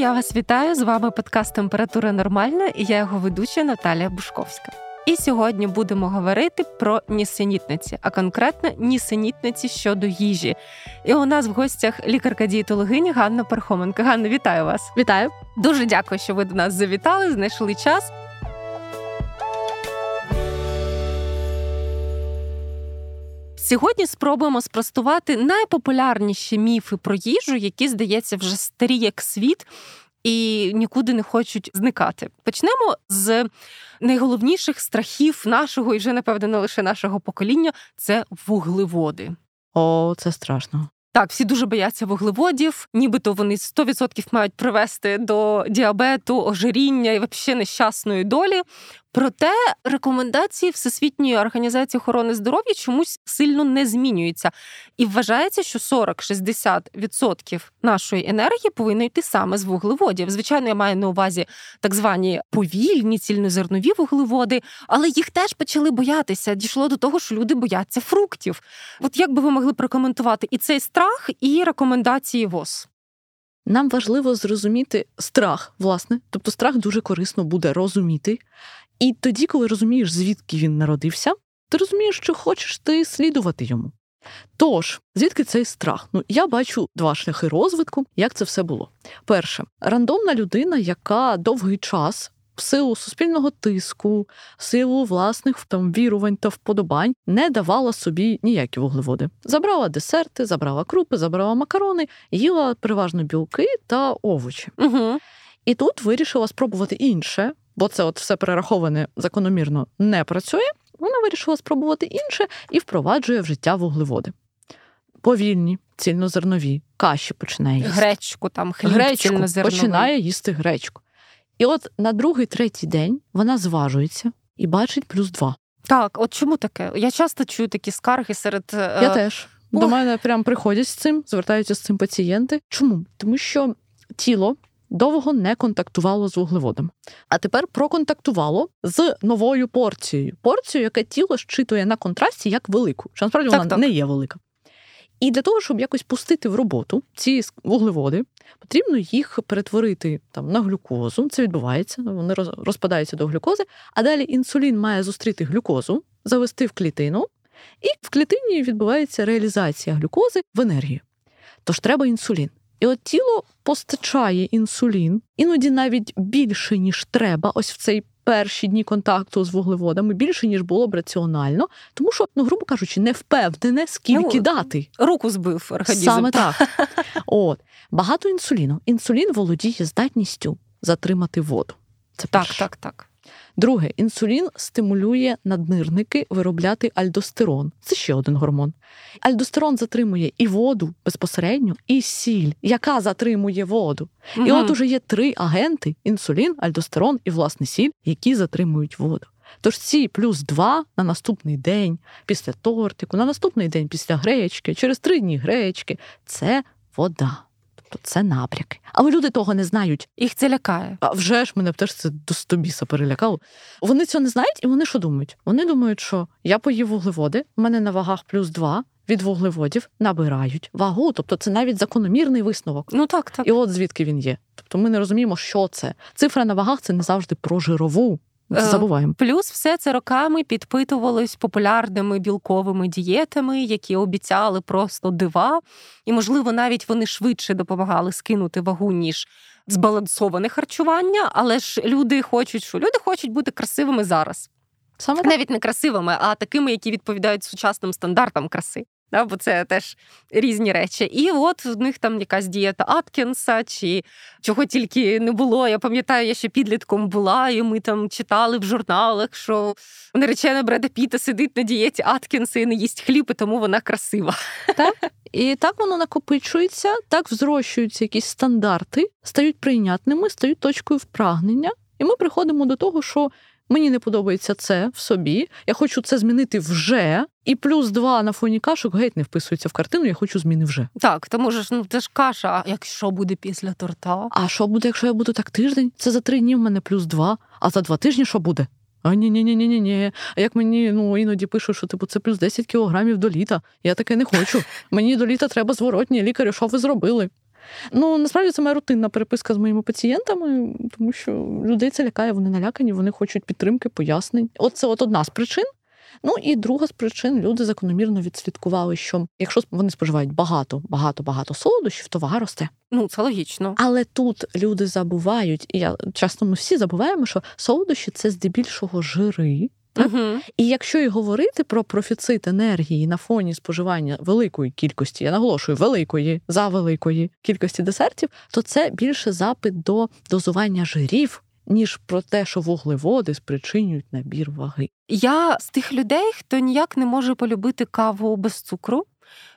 я 0.00 0.12
вас 0.12 0.36
вітаю. 0.36 0.74
З 0.74 0.82
вами 0.82 1.10
подкаст 1.10 1.54
Температура 1.54 2.12
Нормальна 2.12 2.66
і 2.66 2.84
я 2.84 2.98
його 2.98 3.18
ведуча 3.18 3.64
Наталія 3.64 4.10
Бушковська. 4.10 4.72
І 5.06 5.16
сьогодні 5.16 5.66
будемо 5.66 6.08
говорити 6.08 6.64
про 6.80 7.02
нісенітниці, 7.08 7.98
а 8.02 8.10
конкретно 8.10 8.70
нісенітниці 8.78 9.68
щодо 9.68 10.06
їжі. 10.06 10.56
І 11.04 11.14
у 11.14 11.26
нас 11.26 11.46
в 11.46 11.50
гостях 11.50 12.00
лікарка-дієтологиня 12.06 13.12
Ганна 13.12 13.44
Пархоменко. 13.44 14.02
Ганна, 14.02 14.28
вітаю 14.28 14.64
вас! 14.64 14.92
Вітаю! 14.96 15.30
Дуже 15.56 15.86
дякую, 15.86 16.18
що 16.18 16.34
ви 16.34 16.44
до 16.44 16.54
нас 16.54 16.74
завітали, 16.74 17.32
знайшли 17.32 17.74
час. 17.74 18.12
Сьогодні 23.70 24.06
спробуємо 24.06 24.60
спростувати 24.60 25.36
найпопулярніші 25.36 26.58
міфи 26.58 26.96
про 26.96 27.14
їжу, 27.14 27.56
які, 27.56 27.88
здається, 27.88 28.36
вже 28.36 28.56
старі 28.56 28.98
як 28.98 29.20
світ. 29.20 29.66
І 30.22 30.70
нікуди 30.74 31.14
не 31.14 31.22
хочуть 31.22 31.70
зникати. 31.74 32.30
Почнемо 32.42 32.96
з 33.08 33.48
найголовніших 34.00 34.80
страхів 34.80 35.42
нашого 35.46 35.94
і 35.94 35.98
вже 35.98 36.12
напевно 36.12 36.48
не 36.48 36.58
лише 36.58 36.82
нашого 36.82 37.20
покоління 37.20 37.72
це 37.96 38.24
вуглеводи. 38.46 39.30
О, 39.74 40.14
це 40.18 40.32
страшно. 40.32 40.88
Так, 41.12 41.30
всі 41.30 41.44
дуже 41.44 41.66
бояться 41.66 42.06
вуглеводів, 42.06 42.88
нібито 42.94 43.32
вони 43.32 43.54
100% 43.54 44.26
мають 44.32 44.54
привести 44.54 45.18
до 45.18 45.64
діабету, 45.68 46.44
ожиріння 46.44 47.12
і 47.12 47.18
взагалі 47.18 47.58
нещасної 47.58 48.24
долі. 48.24 48.62
Проте 49.12 49.52
рекомендації 49.84 50.72
Всесвітньої 50.72 51.36
організації 51.36 51.98
охорони 51.98 52.34
здоров'я 52.34 52.74
чомусь 52.74 53.20
сильно 53.24 53.64
не 53.64 53.86
змінюються, 53.86 54.50
і 54.96 55.06
вважається, 55.06 55.62
що 55.62 55.78
40-60% 55.78 57.60
нашої 57.82 58.28
енергії 58.28 58.70
повинно 58.74 59.04
йти 59.04 59.22
саме 59.22 59.58
з 59.58 59.64
вуглеводів. 59.64 60.30
Звичайно, 60.30 60.68
я 60.68 60.74
маю 60.74 60.96
на 60.96 61.08
увазі 61.08 61.46
так 61.80 61.94
звані 61.94 62.40
повільні 62.50 63.18
цільнозернові 63.18 63.90
вуглеводи, 63.98 64.62
але 64.88 65.08
їх 65.08 65.30
теж 65.30 65.52
почали 65.52 65.90
боятися. 65.90 66.54
Дійшло 66.54 66.88
до 66.88 66.96
того, 66.96 67.20
що 67.20 67.34
люди 67.34 67.54
бояться 67.54 68.00
фруктів. 68.00 68.62
От 69.00 69.16
як 69.16 69.32
би 69.32 69.42
ви 69.42 69.50
могли 69.50 69.72
прокоментувати 69.72 70.48
і 70.50 70.58
цей 70.58 70.80
страх, 70.80 71.30
і 71.40 71.64
рекомендації 71.64 72.46
ВОЗ? 72.46 72.88
Нам 73.66 73.88
важливо 73.88 74.34
зрозуміти 74.34 75.06
страх, 75.18 75.74
власне, 75.78 76.20
тобто 76.30 76.50
страх 76.50 76.76
дуже 76.76 77.00
корисно 77.00 77.44
буде 77.44 77.72
розуміти. 77.72 78.38
І 79.00 79.12
тоді, 79.20 79.46
коли 79.46 79.66
розумієш, 79.66 80.12
звідки 80.12 80.56
він 80.56 80.78
народився, 80.78 81.32
ти 81.68 81.78
розумієш, 81.78 82.16
що 82.16 82.34
хочеш 82.34 82.78
ти 82.78 83.04
слідувати 83.04 83.64
йому. 83.64 83.92
Тож, 84.56 85.00
звідки 85.14 85.44
цей 85.44 85.64
страх? 85.64 86.08
Ну, 86.12 86.24
я 86.28 86.46
бачу 86.46 86.88
два 86.96 87.14
шляхи 87.14 87.48
розвитку, 87.48 88.06
як 88.16 88.34
це 88.34 88.44
все 88.44 88.62
було. 88.62 88.90
Перше, 89.24 89.64
рандомна 89.80 90.34
людина, 90.34 90.76
яка 90.76 91.36
довгий 91.36 91.76
час. 91.76 92.32
В 92.56 92.62
силу 92.62 92.96
суспільного 92.96 93.50
тиску, 93.50 94.28
в 94.58 94.62
силу 94.62 95.04
власних 95.04 95.64
там 95.64 95.92
вірувань 95.92 96.36
та 96.36 96.48
вподобань 96.48 97.14
не 97.26 97.50
давала 97.50 97.92
собі 97.92 98.40
ніякі 98.42 98.80
вуглеводи. 98.80 99.28
Забрала 99.44 99.88
десерти, 99.88 100.46
забрала 100.46 100.84
крупи, 100.84 101.16
забрала 101.16 101.54
макарони, 101.54 102.08
їла 102.30 102.74
переважно 102.74 103.22
білки 103.22 103.66
та 103.86 104.12
овочі. 104.12 104.68
Угу. 104.78 105.18
І 105.64 105.74
тут 105.74 106.02
вирішила 106.02 106.48
спробувати 106.48 106.94
інше, 106.94 107.52
бо 107.76 107.88
це 107.88 108.04
от 108.04 108.20
все 108.20 108.36
перераховане 108.36 109.08
закономірно 109.16 109.86
не 109.98 110.24
працює. 110.24 110.70
Вона 110.98 111.20
вирішила 111.22 111.56
спробувати 111.56 112.06
інше 112.06 112.46
і 112.70 112.78
впроваджує 112.78 113.40
в 113.40 113.46
життя 113.46 113.74
вуглеводи. 113.74 114.32
Повільні, 115.20 115.78
цільнозернові, 115.96 116.82
каші 116.96 117.34
починає 117.34 117.78
їсти. 117.78 117.92
Гречку 117.92 118.48
там 118.48 118.72
хліб 118.72 118.90
гречку 118.90 119.44
починає 119.62 120.18
їсти 120.18 120.52
гречку. 120.52 121.02
І 121.58 121.66
от 121.66 121.90
на 121.98 122.12
другий, 122.12 122.46
третій 122.46 122.86
день 122.86 123.20
вона 123.32 123.58
зважується 123.58 124.32
і 124.56 124.66
бачить 124.66 125.04
плюс 125.04 125.30
два. 125.30 125.56
Так, 125.82 126.18
от 126.20 126.34
чому 126.34 126.56
таке? 126.56 126.92
Я 126.96 127.10
часто 127.10 127.44
чую 127.44 127.68
такі 127.68 127.90
скарги 127.90 128.34
серед 128.34 128.64
е, 128.74 128.98
Я 129.02 129.14
теж. 129.14 129.48
До 129.72 129.88
мене 129.88 130.18
прям 130.18 130.44
приходять 130.44 130.88
з 130.88 130.94
цим, 130.94 131.24
звертаються 131.26 131.74
з 131.74 131.80
цим 131.80 131.98
пацієнти. 131.98 132.60
Чому? 132.68 133.04
Тому 133.16 133.38
що 133.38 133.74
тіло 134.16 134.56
довго 134.90 135.32
не 135.32 135.54
контактувало 135.54 136.28
з 136.28 136.36
вуглеводом, 136.36 136.90
а 137.28 137.38
тепер 137.38 137.66
проконтактувало 137.66 138.68
з 138.82 139.14
новою 139.22 139.68
порцією. 139.68 140.36
Порцією, 140.42 140.84
яке 140.84 141.02
тіло 141.02 141.36
щитує 141.36 141.86
на 141.86 141.96
контрасті 141.96 142.50
як 142.50 142.68
велику, 142.68 143.10
що 143.12 143.24
насправді 143.26 143.50
Так, 143.50 143.58
вона 143.58 143.70
так. 143.70 143.78
не 143.78 143.88
є 143.88 144.04
велика. 144.04 144.38
І 145.20 145.30
для 145.30 145.42
того, 145.42 145.60
щоб 145.60 145.80
якось 145.80 146.02
пустити 146.02 146.48
в 146.48 146.54
роботу 146.54 147.02
ці 147.14 147.40
вуглеводи, 147.64 148.24
потрібно 148.58 148.96
їх 148.96 149.38
перетворити 149.46 150.20
там 150.30 150.52
на 150.52 150.60
глюкозу. 150.60 151.28
Це 151.28 151.42
відбувається, 151.42 152.02
вони 152.02 152.34
роз- 152.34 152.64
розпадаються 152.64 153.16
до 153.16 153.26
глюкози. 153.26 153.64
А 153.94 154.02
далі 154.02 154.24
інсулін 154.28 154.78
має 154.78 155.02
зустріти 155.02 155.44
глюкозу, 155.44 156.04
завести 156.24 156.66
в 156.66 156.72
клітину, 156.72 157.26
і 157.80 157.86
в 158.02 158.10
клітині 158.10 158.62
відбувається 158.62 159.24
реалізація 159.24 159.96
глюкози 159.96 160.40
в 160.54 160.60
енергію. 160.60 161.00
Тож 161.64 161.80
треба 161.80 162.06
інсулін. 162.06 162.50
І 162.80 162.86
от 162.86 162.98
тіло 163.02 163.42
постачає 163.62 164.44
інсулін, 164.44 165.22
іноді 165.36 165.70
навіть 165.70 166.12
більше, 166.16 166.78
ніж 166.78 167.06
треба, 167.10 167.52
ось 167.54 167.72
в 167.72 167.76
цей 167.76 168.02
перші 168.24 168.66
дні 168.68 168.84
контакту 168.84 169.44
з 169.44 169.50
вуглеводами, 169.50 170.14
більше, 170.14 170.46
ніж 170.46 170.62
було 170.62 170.86
б 170.86 170.94
раціонально, 170.94 171.68
тому 171.94 172.12
що, 172.12 172.26
ну, 172.36 172.44
грубо 172.44 172.64
кажучи, 172.64 173.00
не 173.00 173.12
впевнене, 173.12 173.86
скільки 173.86 174.36
Ну, 174.36 174.42
дати. 174.42 174.86
руку 174.98 175.30
збив 175.30 175.68
організм. 175.70 176.04
Саме 176.04 176.30
так. 176.30 176.68
От. 177.26 177.60
Багато 177.90 178.28
інсуліну. 178.28 178.80
Інсулін 178.86 179.32
володіє 179.32 179.74
здатністю 179.84 180.58
затримати 180.82 181.40
воду. 181.40 181.74
Це 182.16 182.28
Так, 182.28 182.42
перше. 182.42 182.58
так, 182.58 182.76
так. 182.76 183.09
Друге, 183.60 183.90
інсулін 183.96 184.48
стимулює 184.56 185.36
наднирники 185.44 186.26
виробляти 186.30 186.92
альдостерон. 186.94 187.72
Це 187.80 187.96
ще 187.96 188.14
один 188.14 188.36
гормон. 188.36 188.72
Альдостерон 189.20 189.76
затримує 189.76 190.32
і 190.38 190.46
воду 190.46 190.94
безпосередньо, 191.04 191.74
і 191.86 192.02
сіль, 192.02 192.52
яка 192.62 193.00
затримує 193.00 193.64
воду. 193.64 194.08
І 194.46 194.52
от 194.52 194.70
уже 194.70 194.86
є 194.86 194.98
три 194.98 195.34
агенти: 195.36 195.96
інсулін, 196.04 196.54
альдостерон 196.58 197.20
і 197.24 197.30
власне 197.30 197.66
сіль, 197.66 197.90
які 198.04 198.34
затримують 198.34 198.98
воду. 198.98 199.26
Тож 199.60 199.78
ці 199.78 200.08
плюс 200.08 200.42
два 200.42 200.84
на 200.96 201.04
наступний 201.04 201.56
день 201.56 201.98
після 202.26 202.52
тортику, 202.52 203.16
на 203.16 203.24
наступний 203.24 203.68
день 203.68 203.88
після 203.88 204.16
гречки, 204.16 204.74
через 204.74 204.98
три 204.98 205.20
дні 205.20 205.36
гречки 205.36 205.98
це 206.24 206.64
вода. 206.96 207.42
Тобто 207.90 208.08
це 208.08 208.22
напряки. 208.22 208.78
Але 208.92 209.10
люди 209.10 209.30
того 209.30 209.54
не 209.54 209.64
знають. 209.64 210.08
Їх 210.16 210.34
це 210.34 210.48
лякає. 210.48 210.98
А 211.00 211.12
вже 211.12 211.44
ж 211.44 211.52
мене 211.54 211.72
теж 211.72 211.94
це 211.94 212.10
до 212.10 212.34
стобіса 212.34 212.86
перелякало. 212.86 213.40
Вони 213.82 214.06
цього 214.06 214.22
не 214.22 214.28
знають, 214.28 214.60
і 214.62 214.66
вони 214.66 214.86
що 214.86 214.98
думають? 214.98 215.36
Вони 215.44 215.66
думають, 215.66 216.00
що 216.00 216.28
я 216.44 216.58
поїв 216.58 216.88
вуглеводи, 216.88 217.44
в 217.56 217.60
мене 217.60 217.80
на 217.80 217.90
вагах 217.90 218.24
плюс 218.24 218.48
два 218.48 218.84
від 219.08 219.22
вуглеводів 219.22 219.90
набирають 220.00 220.70
вагу. 220.72 221.12
Тобто 221.12 221.36
це 221.36 221.50
навіть 221.50 221.78
закономірний 221.78 222.42
висновок. 222.42 222.88
Ну 222.92 223.06
так, 223.06 223.30
так. 223.30 223.46
І 223.46 223.52
от 223.52 223.70
звідки 223.70 224.04
він 224.04 224.18
є. 224.18 224.38
Тобто 224.54 224.78
ми 224.78 224.90
не 224.90 224.98
розуміємо, 224.98 225.36
що 225.36 225.68
це. 225.68 225.94
Цифра 226.14 226.44
на 226.44 226.54
вагах 226.54 226.80
це 226.80 226.92
не 226.92 227.02
завжди 227.02 227.34
про 227.34 227.60
жирову. 227.60 228.18
Е, 228.56 228.60
забуваємо. 228.60 229.14
Плюс 229.18 229.50
все 229.50 229.76
це 229.76 229.92
роками 229.92 230.44
підпитувалось 230.44 231.36
популярними 231.36 232.18
білковими 232.18 232.88
дієтами, 232.88 233.62
які 233.62 233.96
обіцяли 233.96 234.60
просто 234.60 235.10
дива, 235.10 235.60
і, 236.04 236.12
можливо, 236.12 236.52
навіть 236.52 236.88
вони 236.88 237.06
швидше 237.06 237.54
допомагали 237.54 238.12
скинути 238.12 238.60
вагу, 238.60 238.92
ніж 238.92 239.28
збалансоване 239.66 240.48
харчування. 240.48 241.30
Але 241.32 241.58
ж 241.58 241.80
люди 241.84 242.22
хочуть, 242.22 242.64
що 242.64 242.78
люди 242.78 242.98
хочуть 243.04 243.30
бути 243.30 243.50
красивими 243.50 244.04
зараз, 244.04 244.50
Саме 244.98 245.22
навіть 245.22 245.50
не 245.50 245.58
красивими, 245.58 246.16
а 246.20 246.34
такими, 246.34 246.70
які 246.70 246.90
відповідають 246.90 247.44
сучасним 247.44 247.92
стандартам 247.92 248.48
краси. 248.48 248.84
Да, 249.12 249.24
бо 249.24 249.36
це 249.36 249.64
теж 249.64 249.96
різні 250.30 250.72
речі. 250.72 251.04
І 251.04 251.30
от 251.30 251.64
в 251.64 251.76
них 251.76 251.98
там 251.98 252.20
якась 252.20 252.46
дієта 252.46 252.84
Аткінса, 252.88 253.64
чи 253.64 254.04
чого 254.40 254.64
тільки 254.64 255.20
не 255.20 255.32
було. 255.32 255.68
Я 255.68 255.78
пам'ятаю, 255.78 256.28
я 256.28 256.34
ще 256.34 256.48
підлітком 256.48 257.08
була, 257.08 257.50
і 257.50 257.62
ми 257.62 257.80
там 257.80 258.08
читали 258.08 258.58
в 258.58 258.64
журналах, 258.64 259.28
що 259.32 259.74
наречена 260.14 260.62
Бреда 260.62 260.88
Піта 260.88 261.18
сидить 261.18 261.56
на 261.56 261.62
дієті 261.62 262.02
Аткінса 262.06 262.60
і 262.60 262.66
не 262.66 262.74
їсть 262.74 263.00
хліб, 263.00 263.26
і 263.30 263.34
тому 263.34 263.58
вона 263.58 263.80
красива. 263.80 264.34
Так? 264.76 264.94
І 265.32 265.56
так 265.56 265.74
воно 265.78 265.96
накопичується, 265.96 266.94
так 267.08 267.30
взрощуються 267.30 268.04
якісь 268.04 268.24
стандарти, 268.24 269.10
стають 269.22 269.58
прийнятними, 269.60 270.30
стають 270.30 270.58
точкою 270.58 270.98
впрагнення. 270.98 271.70
І 271.98 272.04
ми 272.04 272.16
приходимо 272.16 272.66
до 272.66 272.76
того, 272.76 273.02
що 273.02 273.30
мені 273.68 273.90
не 273.90 273.98
подобається 273.98 274.54
це 274.54 274.90
в 274.94 274.98
собі, 274.98 275.48
я 275.66 275.74
хочу 275.74 276.02
це 276.02 276.18
змінити 276.18 276.58
вже. 276.58 277.24
І 277.44 277.54
плюс 277.54 277.90
два 277.90 278.22
на 278.22 278.32
фоні 278.32 278.60
кашок 278.60 278.94
геть 278.94 279.16
не 279.16 279.22
вписується 279.22 279.68
в 279.68 279.72
картину, 279.72 280.04
я 280.04 280.14
хочу 280.14 280.38
зміни 280.38 280.64
вже. 280.64 280.88
Так, 281.00 281.28
тому 281.28 281.50
ж 281.50 281.68
ну 281.72 281.86
це 281.88 282.00
ж 282.00 282.10
каша. 282.12 282.48
А 282.48 282.70
якщо 282.70 283.10
буде 283.10 283.34
після 283.34 283.72
торта? 283.72 284.28
А 284.30 284.48
що 284.48 284.66
буде, 284.66 284.88
якщо 284.88 285.06
я 285.06 285.12
буду 285.12 285.32
так 285.32 285.50
тиждень? 285.50 285.92
Це 285.96 286.10
за 286.10 286.20
три 286.20 286.40
дні 286.40 286.56
в 286.56 286.58
мене 286.58 286.80
плюс 286.80 287.06
два, 287.06 287.38
а 287.60 287.70
за 287.70 287.80
два 287.80 287.96
тижні 287.96 288.24
що 288.24 288.38
буде? 288.38 288.66
А 289.02 289.14
ні, 289.14 289.30
ні, 289.30 289.44
ні, 289.44 289.56
ні, 289.56 289.68
ні, 289.68 289.80
ні. 289.80 290.12
А 290.36 290.40
як 290.40 290.54
мені 290.54 290.92
ну 290.92 291.18
іноді 291.18 291.46
пишуть, 291.46 291.76
що 291.76 291.86
типу 291.86 292.06
це 292.06 292.20
плюс 292.20 292.38
10 292.38 292.66
кілограмів 292.66 293.18
до 293.18 293.30
літа. 293.30 293.62
Я 293.84 293.94
таке 293.94 294.16
не 294.16 294.24
хочу. 294.24 294.62
Мені 294.90 295.16
до 295.16 295.26
літа 295.26 295.48
треба 295.48 295.74
зворотні. 295.74 296.22
Лікарю, 296.22 296.52
що 296.52 296.66
ви 296.66 296.78
зробили? 296.78 297.30
Ну 297.92 298.18
насправді 298.18 298.50
це 298.50 298.62
моя 298.62 298.74
рутинна 298.74 299.08
переписка 299.08 299.54
з 299.54 299.56
моїми 299.56 299.82
пацієнтами, 299.82 300.74
тому 300.98 301.12
що 301.12 301.32
людей 301.64 301.90
це 301.90 302.04
лякає, 302.04 302.32
вони 302.32 302.50
налякані, 302.50 302.92
вони 302.92 303.10
хочуть 303.10 303.44
підтримки, 303.44 303.88
пояснень. 303.88 304.50
От 304.58 304.76
це 304.76 304.86
от 304.86 305.02
одна 305.02 305.24
з 305.24 305.28
причин. 305.28 305.64
Ну 306.24 306.34
і 306.42 306.56
друга 306.56 306.86
з 306.86 306.92
причин 306.92 307.40
люди 307.40 307.64
закономірно 307.64 308.20
відслідкували, 308.20 308.96
що 308.96 309.26
якщо 309.38 309.60
вони 309.70 309.90
споживають 309.90 310.32
багато, 310.32 310.82
багато, 310.88 311.22
багато 311.22 311.54
солодощів, 311.54 312.08
то 312.08 312.18
вага 312.18 312.38
росте. 312.38 312.68
Ну 312.90 313.08
це 313.08 313.22
логічно. 313.22 313.74
Але 313.76 314.04
тут 314.04 314.44
люди 314.56 314.86
забувають, 314.86 315.66
і 315.68 315.78
я 315.78 315.96
часто 316.14 316.46
ми 316.46 316.52
всі 316.52 316.76
забуваємо, 316.76 317.26
що 317.26 317.42
солодощі 317.56 318.10
це 318.10 318.30
здебільшого 318.30 319.02
жири. 319.02 319.70
Угу. 319.96 320.40
І 320.56 320.68
якщо 320.68 320.98
і 320.98 321.08
говорити 321.08 321.64
про 321.64 321.84
профіцит 321.84 322.48
енергії 322.48 323.06
на 323.06 323.16
фоні 323.16 323.54
споживання 323.54 324.18
великої 324.20 324.70
кількості, 324.70 325.24
я 325.24 325.30
наголошую 325.30 325.76
великої 325.76 326.42
за 326.48 326.68
великої 326.68 327.30
кількості 327.42 327.82
десертів, 327.82 328.28
то 328.50 328.62
це 328.62 328.90
більше 328.92 329.32
запит 329.32 329.82
до 329.82 330.08
дозування 330.30 330.84
жирів. 330.84 331.42
Ніж 331.70 331.96
про 332.06 332.22
те, 332.22 332.44
що 332.44 332.60
вуглеводи 332.60 333.34
спричинюють 333.34 334.12
набір 334.12 334.50
ваги. 334.50 334.88
Я 335.08 335.58
з 335.60 335.68
тих 335.68 335.92
людей, 335.92 336.32
хто 336.34 336.58
ніяк 336.58 336.96
не 336.96 337.06
може 337.06 337.34
полюбити 337.34 337.84
каву 337.84 338.36
без 338.36 338.62
цукру. 338.62 339.06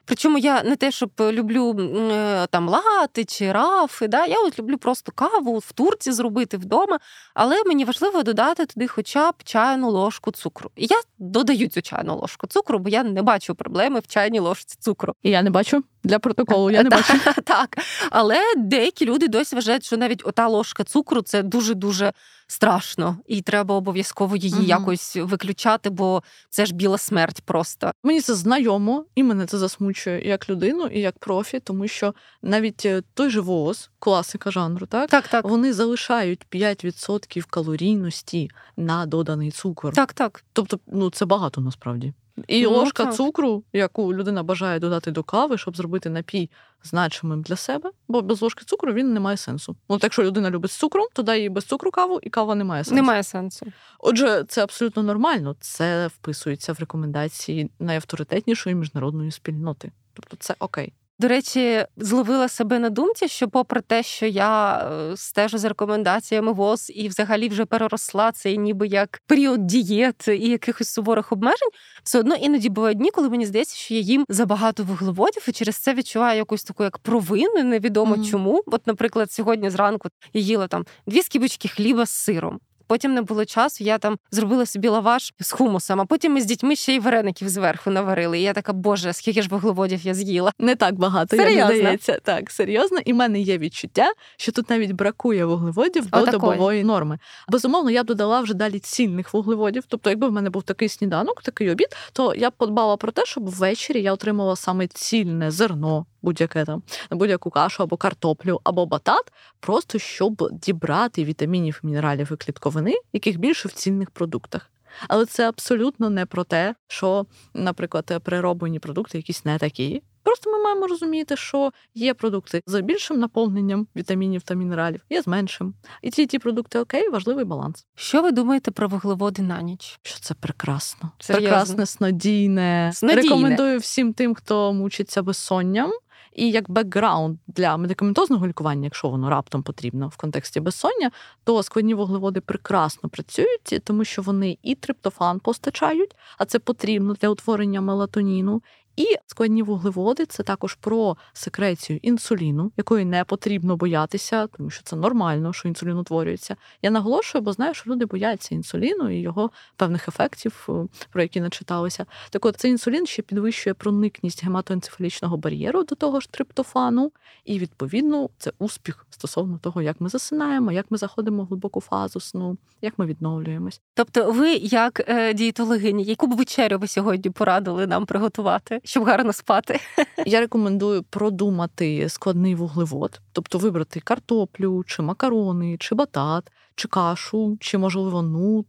Причому 0.06 0.38
я 0.38 0.64
не 0.64 0.76
те, 0.76 0.92
щоб 0.92 1.12
люблю 1.20 1.80
е, 1.80 2.48
там 2.48 2.70
лати 2.70 3.26
чи 3.26 3.52
рафи. 3.52 4.08
Да? 4.08 4.26
Я 4.26 4.36
от 4.40 4.60
люблю 4.60 4.78
просто 4.78 5.12
каву 5.16 5.58
в 5.58 5.72
турці 5.72 6.12
зробити 6.12 6.58
вдома, 6.58 7.00
але 7.34 7.64
мені 7.64 7.86
важливо 7.86 8.24
додати 8.24 8.66
туди 8.66 8.88
хоча 8.88 9.32
б 9.32 9.36
чайну 9.44 9.92
ложку 9.92 10.32
цукру. 10.32 10.72
І 10.76 10.88
я 10.90 11.02
додаю 11.18 11.68
цю 11.68 11.82
чайну 11.82 12.16
ложку 12.16 12.48
цукру, 12.48 12.80
бо 12.80 12.90
я 12.90 13.04
не 13.04 13.22
бачу 13.22 13.56
проблеми 13.56 14.00
в 14.00 14.08
чайній 14.08 14.40
ложці 14.40 14.78
цукру. 14.80 15.14
І 15.24 15.30
я 15.30 15.42
не 15.42 15.50
бачу 15.50 15.84
для 16.04 16.20
протоколу. 16.20 16.72
Я 16.72 16.84
не 16.84 16.90
бачу. 16.90 17.14
Так, 17.44 17.78
але 18.12 18.40
деякі 18.58 19.06
люди 19.06 19.28
досі 19.28 19.56
вважають, 19.56 19.86
що 19.86 19.98
навіть 19.98 20.22
ота 20.26 20.48
ложка 20.48 20.84
цукру 20.84 21.22
це 21.22 21.44
дуже 21.44 21.74
дуже 21.74 22.14
страшно, 22.48 23.18
і 23.28 23.42
треба 23.42 23.76
обов'язково 23.76 24.36
її 24.36 24.56
угу. 24.56 24.64
якось 24.64 25.16
виключати, 25.16 25.90
бо 25.90 26.24
це 26.50 26.66
ж 26.66 26.76
біла 26.76 26.98
смерть. 26.98 27.42
Просто 27.46 27.92
мені 28.04 28.22
це 28.22 28.34
знайомо, 28.34 29.06
і 29.16 29.24
мене 29.24 29.46
це 29.46 29.58
засмучує 29.58 30.28
як 30.28 30.50
людину 30.50 30.88
і 30.88 31.00
як 31.00 31.20
профі, 31.20 31.60
тому 31.60 31.88
що 31.88 32.14
навіть 32.42 32.86
е, 32.86 33.04
той 33.14 33.30
же 33.30 33.42
ВОЗ, 33.42 33.90
класика 34.00 34.52
жанру, 34.52 34.86
так 34.86 35.10
так, 35.10 35.28
так. 35.28 35.46
вони 35.46 35.74
залишають 35.74 36.46
5% 36.52 37.44
калорійності 37.50 38.52
на 38.78 39.06
доданий 39.06 39.52
цукор. 39.52 39.94
Так, 39.94 40.14
так. 40.14 40.44
Тобто, 40.54 40.80
ну 40.88 41.10
це 41.10 41.26
багато 41.26 41.62
насправді. 41.62 42.14
І 42.48 42.64
ну, 42.64 42.70
ложка 42.70 43.06
так. 43.06 43.16
цукру, 43.16 43.64
яку 43.74 44.14
людина 44.14 44.44
бажає 44.44 44.80
додати 44.80 45.12
до 45.12 45.24
кави, 45.24 45.58
щоб 45.58 45.78
зробити 45.78 46.10
напій 46.10 46.50
значимим 46.84 47.42
для 47.42 47.56
себе, 47.56 47.92
бо 48.08 48.22
без 48.22 48.42
ложки 48.42 48.66
цукру 48.66 48.94
він 48.94 49.14
не 49.14 49.20
має 49.20 49.38
сенсу. 49.38 49.76
Ну, 49.90 49.96
так 49.98 50.04
якщо 50.04 50.24
людина 50.24 50.50
любить 50.50 50.72
з 50.72 50.78
цукром, 50.78 51.08
то 51.14 51.24
дай 51.24 51.42
їй 51.42 51.50
без 51.50 51.66
цукру 51.66 51.92
каву, 51.92 52.20
і 52.24 52.30
кава 52.30 52.56
не 52.56 52.64
має 52.64 52.84
сенсу. 52.84 52.96
Немає 52.96 53.24
сенсу. 53.24 53.66
Отже, 54.00 54.46
це 54.48 54.64
абсолютно 54.64 55.04
нормально. 55.04 55.56
Це 55.60 56.08
вписується 56.08 56.74
в 56.74 56.80
рекомендації 56.80 57.72
найавторитетнішої 57.80 58.76
міжнародної 58.76 59.32
спільноти. 59.32 59.92
Тобто, 60.14 60.38
це 60.40 60.56
окей. 60.60 60.94
До 61.20 61.28
речі, 61.28 61.86
зловила 61.98 62.48
себе 62.48 62.80
на 62.80 62.90
думці, 62.90 63.28
що, 63.28 63.48
попри 63.48 63.82
те, 63.82 64.04
що 64.04 64.26
я 64.26 64.78
е, 64.78 65.18
стежу 65.18 65.58
за 65.58 65.70
рекомендаціями 65.70 66.52
ВОЗ 66.52 66.92
і 66.96 67.08
взагалі 67.08 67.50
вже 67.50 67.66
переросла 67.66 68.32
цей 68.32 68.58
ніби 68.58 68.88
як 68.88 69.22
період 69.28 69.68
дієт 69.68 70.28
і 70.28 70.50
якихось 70.50 70.90
суворих 70.90 71.32
обмежень, 71.32 71.70
все 72.04 72.20
одно 72.20 72.36
іноді 72.36 72.70
бувають 72.70 72.98
дні, 72.98 73.12
коли 73.12 73.30
мені 73.30 73.46
здається, 73.46 73.76
що 73.76 73.94
я 73.94 74.00
їм 74.00 74.26
забагато 74.30 74.84
вуглеводів, 74.84 75.46
і 75.48 75.52
через 75.52 75.76
це 75.76 75.94
відчуваю 75.94 76.38
якусь 76.38 76.64
таку 76.64 76.84
як 76.84 76.98
провину, 76.98 77.64
невідомо 77.64 78.16
mm-hmm. 78.16 78.32
чому. 78.32 78.64
От, 78.66 78.88
наприклад, 78.88 79.32
сьогодні 79.32 79.70
зранку 79.70 80.10
я 80.34 80.42
їла 80.42 80.68
там 80.68 80.86
дві 81.08 81.22
скибочки 81.22 81.68
хліба 81.68 82.06
з 82.06 82.10
сиром. 82.10 82.60
Потім 82.88 83.14
не 83.14 83.22
було 83.22 83.46
часу. 83.46 83.84
Я 83.84 83.98
там 83.98 84.18
зробила 84.32 84.66
собі 84.66 84.88
лаваш 84.88 85.34
з 85.40 85.52
хумусом, 85.52 86.02
а 86.02 86.06
потім 86.06 86.34
ми 86.34 86.42
з 86.42 86.46
дітьми 86.46 86.76
ще 86.76 86.96
й 86.96 87.00
вареників 87.00 87.50
зверху 87.50 87.92
наварили. 87.92 88.40
І 88.40 88.42
я 88.42 88.54
така, 88.54 88.74
боже, 88.74 89.14
скільки 89.14 89.42
ж 89.42 89.50
вуглеводів 89.50 90.02
я 90.04 90.14
з'їла. 90.14 90.52
Не 90.60 90.76
так 90.76 90.96
багато, 90.96 91.38
серйозно? 91.38 91.74
як 91.74 91.78
здається. 91.78 92.20
Так, 92.24 92.52
серйозно. 92.52 93.00
І 93.06 93.14
в 93.14 93.16
мене 93.16 93.40
є 93.40 93.58
відчуття, 93.58 94.12
що 94.38 94.52
тут 94.52 94.70
навіть 94.70 94.92
бракує 94.92 95.46
вуглеводів 95.46 96.10
до 96.10 96.26
добової 96.26 96.84
норми. 96.84 97.20
Безумовно, 97.50 97.92
я 97.92 98.04
б 98.04 98.06
додала 98.06 98.42
вже 98.42 98.54
далі 98.54 98.80
цільних 98.80 99.34
вуглеводів. 99.34 99.84
Тобто, 99.88 100.10
якби 100.10 100.28
в 100.28 100.32
мене 100.32 100.50
був 100.50 100.64
такий 100.64 100.90
сніданок, 100.90 101.42
такий 101.42 101.72
обід, 101.72 101.88
то 102.14 102.36
я 102.36 102.50
б 102.50 102.54
подбала 102.58 102.98
про 102.98 103.12
те, 103.12 103.26
щоб 103.26 103.50
ввечері 103.50 104.02
я 104.02 104.14
отримала 104.14 104.56
саме 104.56 104.88
цільне 104.88 105.52
зерно 105.52 106.06
будь-яке 106.24 106.66
там 106.66 106.84
будь-яку 107.12 107.50
кашу 107.50 107.84
або 107.84 107.98
картоплю, 107.98 108.62
або 108.64 108.86
батат, 108.86 109.32
просто 109.60 110.00
щоб 110.00 110.50
дібрати 110.52 111.24
вітамінів, 111.24 111.80
мінералів 111.84 112.32
і 112.32 112.36
клітковини, 112.36 112.94
яких 113.14 113.40
більше 113.40 113.68
в 113.68 113.72
цінних 113.72 114.12
продуктах. 114.12 114.70
Але 115.08 115.26
це 115.26 115.50
абсолютно 115.50 116.10
не 116.10 116.26
про 116.26 116.44
те, 116.44 116.76
що, 116.88 117.26
наприклад, 117.54 118.22
перероблені 118.24 118.80
продукти 118.80 119.18
якісь 119.18 119.46
не 119.46 119.58
такі. 119.58 120.04
Просто 120.24 120.52
ми 120.52 120.60
маємо 120.60 120.88
розуміти, 120.88 121.38
що 121.38 121.72
є 121.96 122.14
продукти 122.14 122.62
з 122.66 122.82
більшим 122.82 123.20
наповненням 123.20 123.88
вітамінів 123.96 124.42
та 124.42 124.54
мінералів, 124.54 125.02
є 125.10 125.22
з 125.22 125.28
меншим. 125.28 125.74
І 126.02 126.12
ці 126.12 126.26
ті 126.26 126.40
продукти 126.40 126.80
окей, 126.80 127.10
важливий 127.10 127.46
баланс. 127.46 127.86
Що 127.96 128.22
ви 128.22 128.32
думаєте 128.32 128.72
про 128.72 128.88
вуглеводи 128.88 129.42
на 129.42 129.62
ніч? 129.62 130.00
Що 130.04 130.20
це 130.20 130.34
прекрасно, 130.34 131.12
Серйозно? 131.20 131.50
прекрасне, 131.50 131.86
снодійне. 131.86 132.92
снодійне. 132.94 133.22
Рекомендую 133.22 133.80
всім 133.80 134.14
тим, 134.14 134.36
хто 134.36 134.74
мучиться 134.74 135.22
безсонням 135.22 135.92
і 136.36 136.52
як 136.52 136.70
бекграунд 136.70 137.38
для 137.48 137.78
медикаментозного 137.78 138.48
лікування, 138.48 138.84
якщо 138.84 139.10
воно 139.10 139.30
раптом 139.30 139.64
потрібно 139.64 140.08
в 140.08 140.18
контексті 140.18 140.60
безсоння, 140.60 141.12
то 141.44 141.64
складні 141.64 141.94
вуглеводи 141.94 142.42
прекрасно 142.42 143.10
працюють, 143.10 143.82
тому 143.84 144.06
що 144.06 144.22
вони 144.22 144.58
і 144.64 144.76
триптофан 144.76 145.40
постачають, 145.40 146.16
а 146.38 146.46
це 146.46 146.60
потрібно 146.60 147.14
для 147.14 147.30
утворення 147.30 147.82
мелатоніну, 147.82 148.62
і 148.96 149.06
складні 149.28 149.64
вуглеводи 149.64 150.26
це 150.26 150.44
також 150.44 150.76
про 150.76 151.18
секрецію 151.34 152.00
інсуліну, 152.02 152.72
якої 152.78 153.06
не 153.06 153.24
потрібно 153.24 153.78
боятися, 153.78 154.48
тому 154.48 154.70
що 154.70 154.84
це 154.84 154.96
нормально, 154.96 155.54
що 155.54 155.68
інсулін 155.68 155.98
утворюється. 155.98 156.56
Я 156.82 156.92
наголошую, 156.92 157.42
бо 157.42 157.54
знаю, 157.54 157.74
що 157.74 157.92
люди 157.92 158.06
бояться 158.06 158.56
інсуліну 158.56 159.10
і 159.10 159.22
його 159.22 159.52
певних 159.76 160.08
ефектів, 160.08 160.68
е, 160.70 160.74
про 161.12 161.22
які 161.22 161.42
начиталися. 161.42 162.06
Так 162.30 162.46
от 162.46 162.58
цей 162.58 162.72
інсулін 162.72 163.06
ще 163.06 163.22
підвищує 163.22 163.74
проникність 163.74 164.44
гематоенцефалічного 164.44 165.38
бар'єру 165.38 165.84
до 165.84 165.96
того 165.96 166.20
ж 166.20 166.30
триптофану, 166.32 167.12
і 167.46 167.60
відповідно 167.60 168.30
це 168.38 168.52
успіх 168.60 169.06
стосовно 169.10 169.58
того, 169.58 169.82
як 169.82 170.02
ми 170.02 170.10
засинаємо, 170.10 170.72
як 170.72 170.86
ми 170.90 170.98
заходимо 170.98 171.44
в 171.44 171.46
глибоку 171.46 171.82
фазу 171.82 172.20
сну, 172.20 172.58
як 172.82 173.00
ми 173.00 173.06
відновлюємось. 173.06 173.82
Тобто, 173.94 174.32
ви, 174.32 174.54
як 174.54 175.10
е, 175.10 175.34
дієтологині, 175.34 176.04
яку 176.04 176.28
б 176.28 176.36
вечерю 176.36 176.78
ви 176.80 176.88
сьогодні 176.88 177.32
порадили 177.32 177.88
нам 177.88 178.06
приготувати? 178.06 178.80
Щоб 178.84 179.04
гарно 179.04 179.34
спати. 179.34 179.80
Я 180.26 180.40
рекомендую 180.40 181.04
продумати 181.04 182.10
складний 182.10 182.56
вуглевод, 182.56 183.22
тобто 183.32 183.58
вибрати 183.58 184.00
картоплю, 184.00 184.84
чи 184.88 185.02
макарони, 185.02 185.78
чи 185.80 185.96
батат, 185.96 186.52
чи 186.76 186.88
кашу, 186.88 187.58
чи, 187.60 187.78
можливо, 187.78 188.22
нут. 188.22 188.68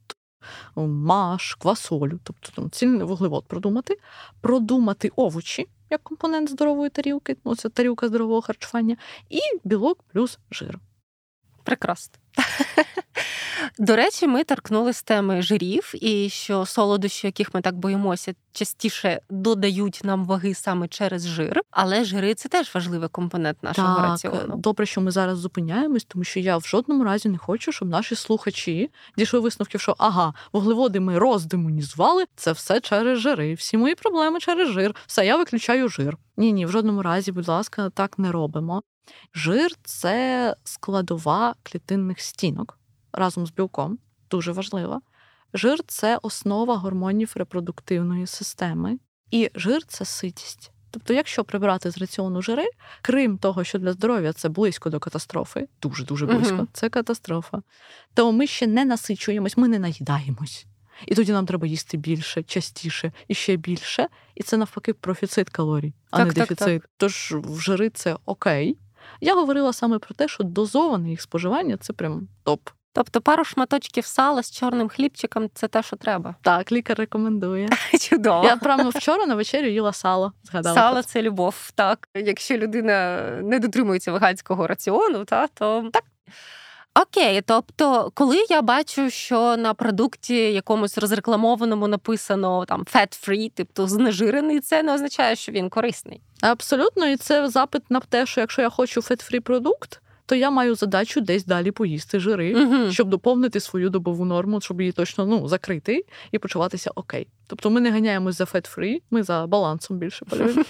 Маш, 0.76 1.54
квасолю, 1.54 2.21
тобто 2.23 2.52
там 2.52 2.71
цільний 2.71 3.06
вуглевод 3.06 3.47
продумати, 3.47 3.99
продумати 4.40 5.12
овочі 5.16 5.68
як 5.90 6.02
компонент 6.02 6.50
здорової 6.50 6.90
тарілки, 6.90 7.37
ну 7.44 7.56
це 7.56 7.68
тарілка 7.68 8.09
здорового 8.09 8.40
харчування, 8.40 8.97
і 9.30 9.40
білок 9.64 10.04
плюс 10.12 10.38
жир. 10.50 10.78
Прекрасно. 11.64 12.14
До 13.78 13.96
речі, 13.96 14.26
ми 14.26 14.44
торкнулися 14.44 15.02
теми 15.04 15.42
жирів, 15.42 15.92
і 16.00 16.28
що 16.28 16.66
солодощі, 16.66 17.26
яких 17.26 17.54
ми 17.54 17.60
так 17.60 17.74
боїмося, 17.76 18.34
частіше 18.52 19.20
додають 19.30 20.00
нам 20.04 20.24
ваги 20.24 20.54
саме 20.54 20.88
через 20.88 21.26
жир, 21.26 21.60
але 21.70 22.04
жири 22.04 22.34
це 22.34 22.48
теж 22.48 22.74
важливий 22.74 23.08
компонент 23.08 23.62
нашого 23.62 23.96
так, 23.96 24.04
раціону. 24.04 24.56
Добре, 24.56 24.86
що 24.86 25.00
ми 25.00 25.10
зараз 25.10 25.38
зупиняємось, 25.38 26.04
тому 26.04 26.24
що 26.24 26.40
я 26.40 26.56
в 26.56 26.62
жодному 26.66 27.04
разі 27.04 27.28
не 27.28 27.38
хочу, 27.38 27.72
щоб 27.72 27.88
наші 27.88 28.14
слухачі 28.14 28.90
дійшли 29.18 29.40
висновків, 29.40 29.80
що 29.80 29.94
ага, 29.98 30.34
вуглеводи 30.52 31.00
ми 31.00 31.18
роздемонізували, 31.18 32.24
це 32.36 32.52
все 32.52 32.80
через 32.80 33.18
жири. 33.18 33.54
Всі 33.54 33.76
мої 33.76 33.94
проблеми 33.94 34.40
через 34.40 34.68
жир. 34.68 34.94
Все, 35.06 35.26
я 35.26 35.36
виключаю 35.36 35.88
жир. 35.88 36.16
Ні, 36.36 36.52
ні, 36.52 36.66
в 36.66 36.70
жодному 36.70 37.02
разі, 37.02 37.32
будь 37.32 37.48
ласка, 37.48 37.90
так 37.90 38.18
не 38.18 38.32
робимо. 38.32 38.82
Жир 39.34 39.70
це 39.84 40.56
складова 40.64 41.54
клітинних 41.62 42.20
стінок 42.20 42.78
разом 43.14 43.47
з 43.47 43.50
білком, 43.50 43.99
дуже 44.30 44.52
важлива. 44.52 45.00
Жир 45.54 45.78
це 45.87 46.18
основа 46.23 46.76
гормонів 46.76 47.33
репродуктивної 47.35 48.26
системи, 48.26 48.99
і 49.30 49.50
жир 49.54 49.85
це 49.87 50.04
ситість. 50.04 50.71
Тобто, 50.90 51.14
якщо 51.14 51.44
прибрати 51.44 51.90
з 51.90 51.99
раціону 51.99 52.42
жири, 52.42 52.64
крім 53.02 53.38
того, 53.38 53.64
що 53.64 53.78
для 53.78 53.92
здоров'я 53.92 54.33
це 54.33 54.49
близько 54.49 54.90
до 54.90 55.00
катастрофи, 55.00 55.68
дуже 55.83 56.04
дуже 56.04 56.26
близько, 56.26 56.56
uh 56.56 56.66
це 56.73 56.88
катастрофа, 56.88 57.62
то 58.14 58.33
ми 58.33 58.47
ще 58.47 58.66
не 58.66 58.85
насичуємось, 58.85 59.56
ми 59.56 59.68
не 59.68 59.78
наїдаємось. 59.78 60.66
І 61.06 61.14
тоді 61.14 61.33
нам 61.33 61.47
треба 61.47 61.66
їсти 61.66 61.97
більше, 61.97 62.42
частіше 62.42 63.12
і 63.28 63.35
ще 63.35 63.56
більше. 63.56 64.09
І 64.35 64.42
це 64.42 64.56
навпаки 64.56 64.92
профіцит 64.92 65.50
калорій, 65.50 65.92
а 66.11 66.16
так, 66.16 66.26
не 66.26 66.33
так, 66.33 66.49
дефіцит. 66.49 66.83
Так. 66.83 66.90
Тож 66.97 67.35
в 67.37 67.61
жири 67.61 67.90
це 67.90 68.16
окей. 68.25 68.78
Я 69.21 69.35
говорила 69.35 69.73
саме 69.73 69.99
про 69.99 70.14
те, 70.14 70.28
що 70.28 70.44
дозоване 70.44 71.11
їх 71.11 71.21
споживання 71.21 71.76
це 71.76 71.92
прям 71.92 72.28
топ. 72.42 72.68
Тобто 72.94 73.20
пару 73.20 73.44
шматочків 73.44 74.06
сала 74.06 74.42
з 74.42 74.50
чорним 74.50 74.88
хлібчиком 74.88 75.50
це 75.54 75.68
те, 75.68 75.82
що 75.82 75.96
треба. 75.96 76.34
Так, 76.42 76.72
лікар 76.72 76.98
рекомендує. 76.98 77.68
Чудово. 78.00 78.44
Я 78.44 78.56
прямо 78.56 78.90
вчора 78.90 79.26
на 79.26 79.34
вечерю 79.34 79.68
їла 79.68 79.92
сало. 79.92 80.32
Згадала. 80.42 80.74
Сало 80.74 81.02
це 81.02 81.22
любов. 81.22 81.70
Так, 81.74 82.08
якщо 82.14 82.56
людина 82.56 83.20
не 83.42 83.58
дотримується 83.58 84.12
веганського 84.12 84.66
раціону, 84.66 85.24
та 85.24 85.46
то 85.46 85.88
так. 85.92 86.04
Окей, 87.02 87.42
тобто, 87.42 88.10
коли 88.14 88.44
я 88.50 88.62
бачу, 88.62 89.10
що 89.10 89.56
на 89.56 89.74
продукті 89.74 90.36
якомусь 90.52 90.98
розрекламованому 90.98 91.88
написано 91.88 92.64
там 92.64 92.84
fat-free, 92.94 93.52
тобто 93.54 93.88
знежирений, 93.88 94.60
це 94.60 94.82
не 94.82 94.94
означає, 94.94 95.36
що 95.36 95.52
він 95.52 95.68
корисний. 95.68 96.20
Абсолютно, 96.40 97.06
і 97.06 97.16
це 97.16 97.48
запит 97.48 97.82
на 97.90 98.00
те, 98.00 98.26
що 98.26 98.40
якщо 98.40 98.62
я 98.62 98.70
хочу 98.70 99.00
fat-free 99.00 99.40
продукт, 99.40 100.00
то 100.26 100.34
я 100.34 100.50
маю 100.50 100.74
задачу 100.74 101.20
десь 101.20 101.44
далі 101.44 101.70
поїсти 101.70 102.20
жири, 102.20 102.64
Угу. 102.64 102.90
щоб 102.92 103.08
доповнити 103.08 103.60
свою 103.60 103.90
добову 103.90 104.24
норму, 104.24 104.60
щоб 104.60 104.80
її 104.80 104.92
точно 104.92 105.26
ну 105.26 105.48
закрити 105.48 106.04
і 106.32 106.38
почуватися 106.38 106.90
окей. 106.94 107.26
Тобто 107.46 107.70
ми 107.70 107.80
не 107.80 107.90
ганяємось 107.90 108.36
за 108.36 108.44
fat-free, 108.44 109.02
ми 109.10 109.22
за 109.22 109.46
балансом 109.46 109.98
більше 109.98 110.24
полюємо. 110.24 110.64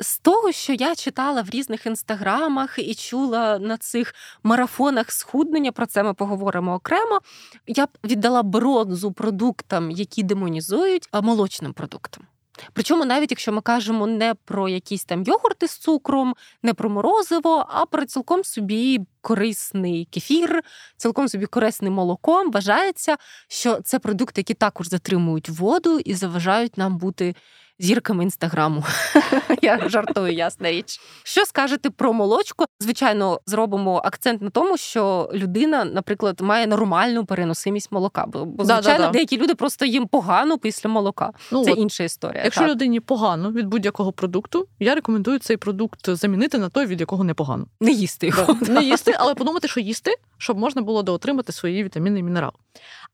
З 0.00 0.18
того, 0.18 0.52
що 0.52 0.72
я 0.72 0.94
читала 0.94 1.42
в 1.42 1.50
різних 1.50 1.86
інстаграмах 1.86 2.78
і 2.78 2.94
чула 2.94 3.58
на 3.58 3.76
цих 3.76 4.14
марафонах 4.42 5.10
схуднення, 5.12 5.72
про 5.72 5.86
це 5.86 6.02
ми 6.02 6.14
поговоримо 6.14 6.74
окремо. 6.74 7.20
Я 7.66 7.86
б 7.86 7.88
віддала 8.04 8.42
бронзу 8.42 9.12
продуктам, 9.12 9.90
які 9.90 10.22
демонізують, 10.22 11.08
а 11.12 11.20
молочним 11.20 11.72
продуктам. 11.72 12.24
Причому 12.72 13.04
навіть 13.04 13.30
якщо 13.30 13.52
ми 13.52 13.60
кажемо 13.60 14.06
не 14.06 14.34
про 14.44 14.68
якісь 14.68 15.04
там 15.04 15.22
йогурти 15.22 15.68
з 15.68 15.78
цукром, 15.78 16.34
не 16.62 16.74
про 16.74 16.90
морозиво, 16.90 17.66
а 17.68 17.86
про 17.86 18.06
цілком 18.06 18.44
собі 18.44 19.00
корисний 19.20 20.08
кефір, 20.10 20.62
цілком 20.96 21.28
собі 21.28 21.46
корисне 21.46 21.90
молоко, 21.90 22.50
вважається, 22.50 23.16
що 23.48 23.80
це 23.80 23.98
продукти, 23.98 24.40
які 24.40 24.54
також 24.54 24.88
затримують 24.88 25.48
воду 25.48 25.98
і 25.98 26.14
заважають 26.14 26.78
нам 26.78 26.98
бути 26.98 27.34
зірками 27.78 28.24
інстаграму. 28.24 28.84
Я 29.62 29.88
жартую, 29.88 30.32
ясна 30.32 30.70
річ. 30.70 31.00
Що 31.22 31.44
скажете 31.44 31.90
про 31.90 32.12
молочко? 32.12 32.64
Звичайно, 32.80 33.40
зробимо 33.46 34.02
акцент 34.04 34.42
на 34.42 34.50
тому, 34.50 34.76
що 34.76 35.30
людина, 35.34 35.84
наприклад, 35.84 36.40
має 36.40 36.66
нормальну 36.66 37.24
переносимість 37.24 37.92
молока. 37.92 38.26
Бо, 38.26 38.64
звичайно, 38.64 39.10
деякі 39.10 39.36
люди 39.36 39.54
просто 39.54 39.84
їм 39.84 40.06
погано 40.06 40.58
після 40.58 40.90
молока. 40.90 41.30
Ну, 41.52 41.64
Це 41.64 41.72
от, 41.72 41.78
інша 41.78 42.04
історія. 42.04 42.44
якщо 42.44 42.60
так. 42.60 42.70
людині 42.70 43.00
погано 43.00 43.52
від 43.52 43.66
будь-якого 43.66 44.12
продукту, 44.12 44.66
я 44.78 44.94
рекомендую 44.94 45.38
цей 45.38 45.56
продукт 45.56 46.10
замінити 46.10 46.58
на 46.58 46.68
той, 46.68 46.86
від 46.86 47.00
якого 47.00 47.24
не 47.24 47.34
погано. 47.34 47.66
Не 47.80 47.90
їсти 47.90 48.26
його. 48.26 48.56
Не 48.68 48.82
їсти, 48.82 49.14
але 49.18 49.34
подумати, 49.34 49.68
що 49.68 49.80
їсти, 49.80 50.14
щоб 50.38 50.58
можна 50.58 50.82
було 50.82 51.02
доотримати 51.02 51.52
свої 51.52 51.84
вітаміни 51.84 52.20
і 52.20 52.22
мінерали. 52.22 52.52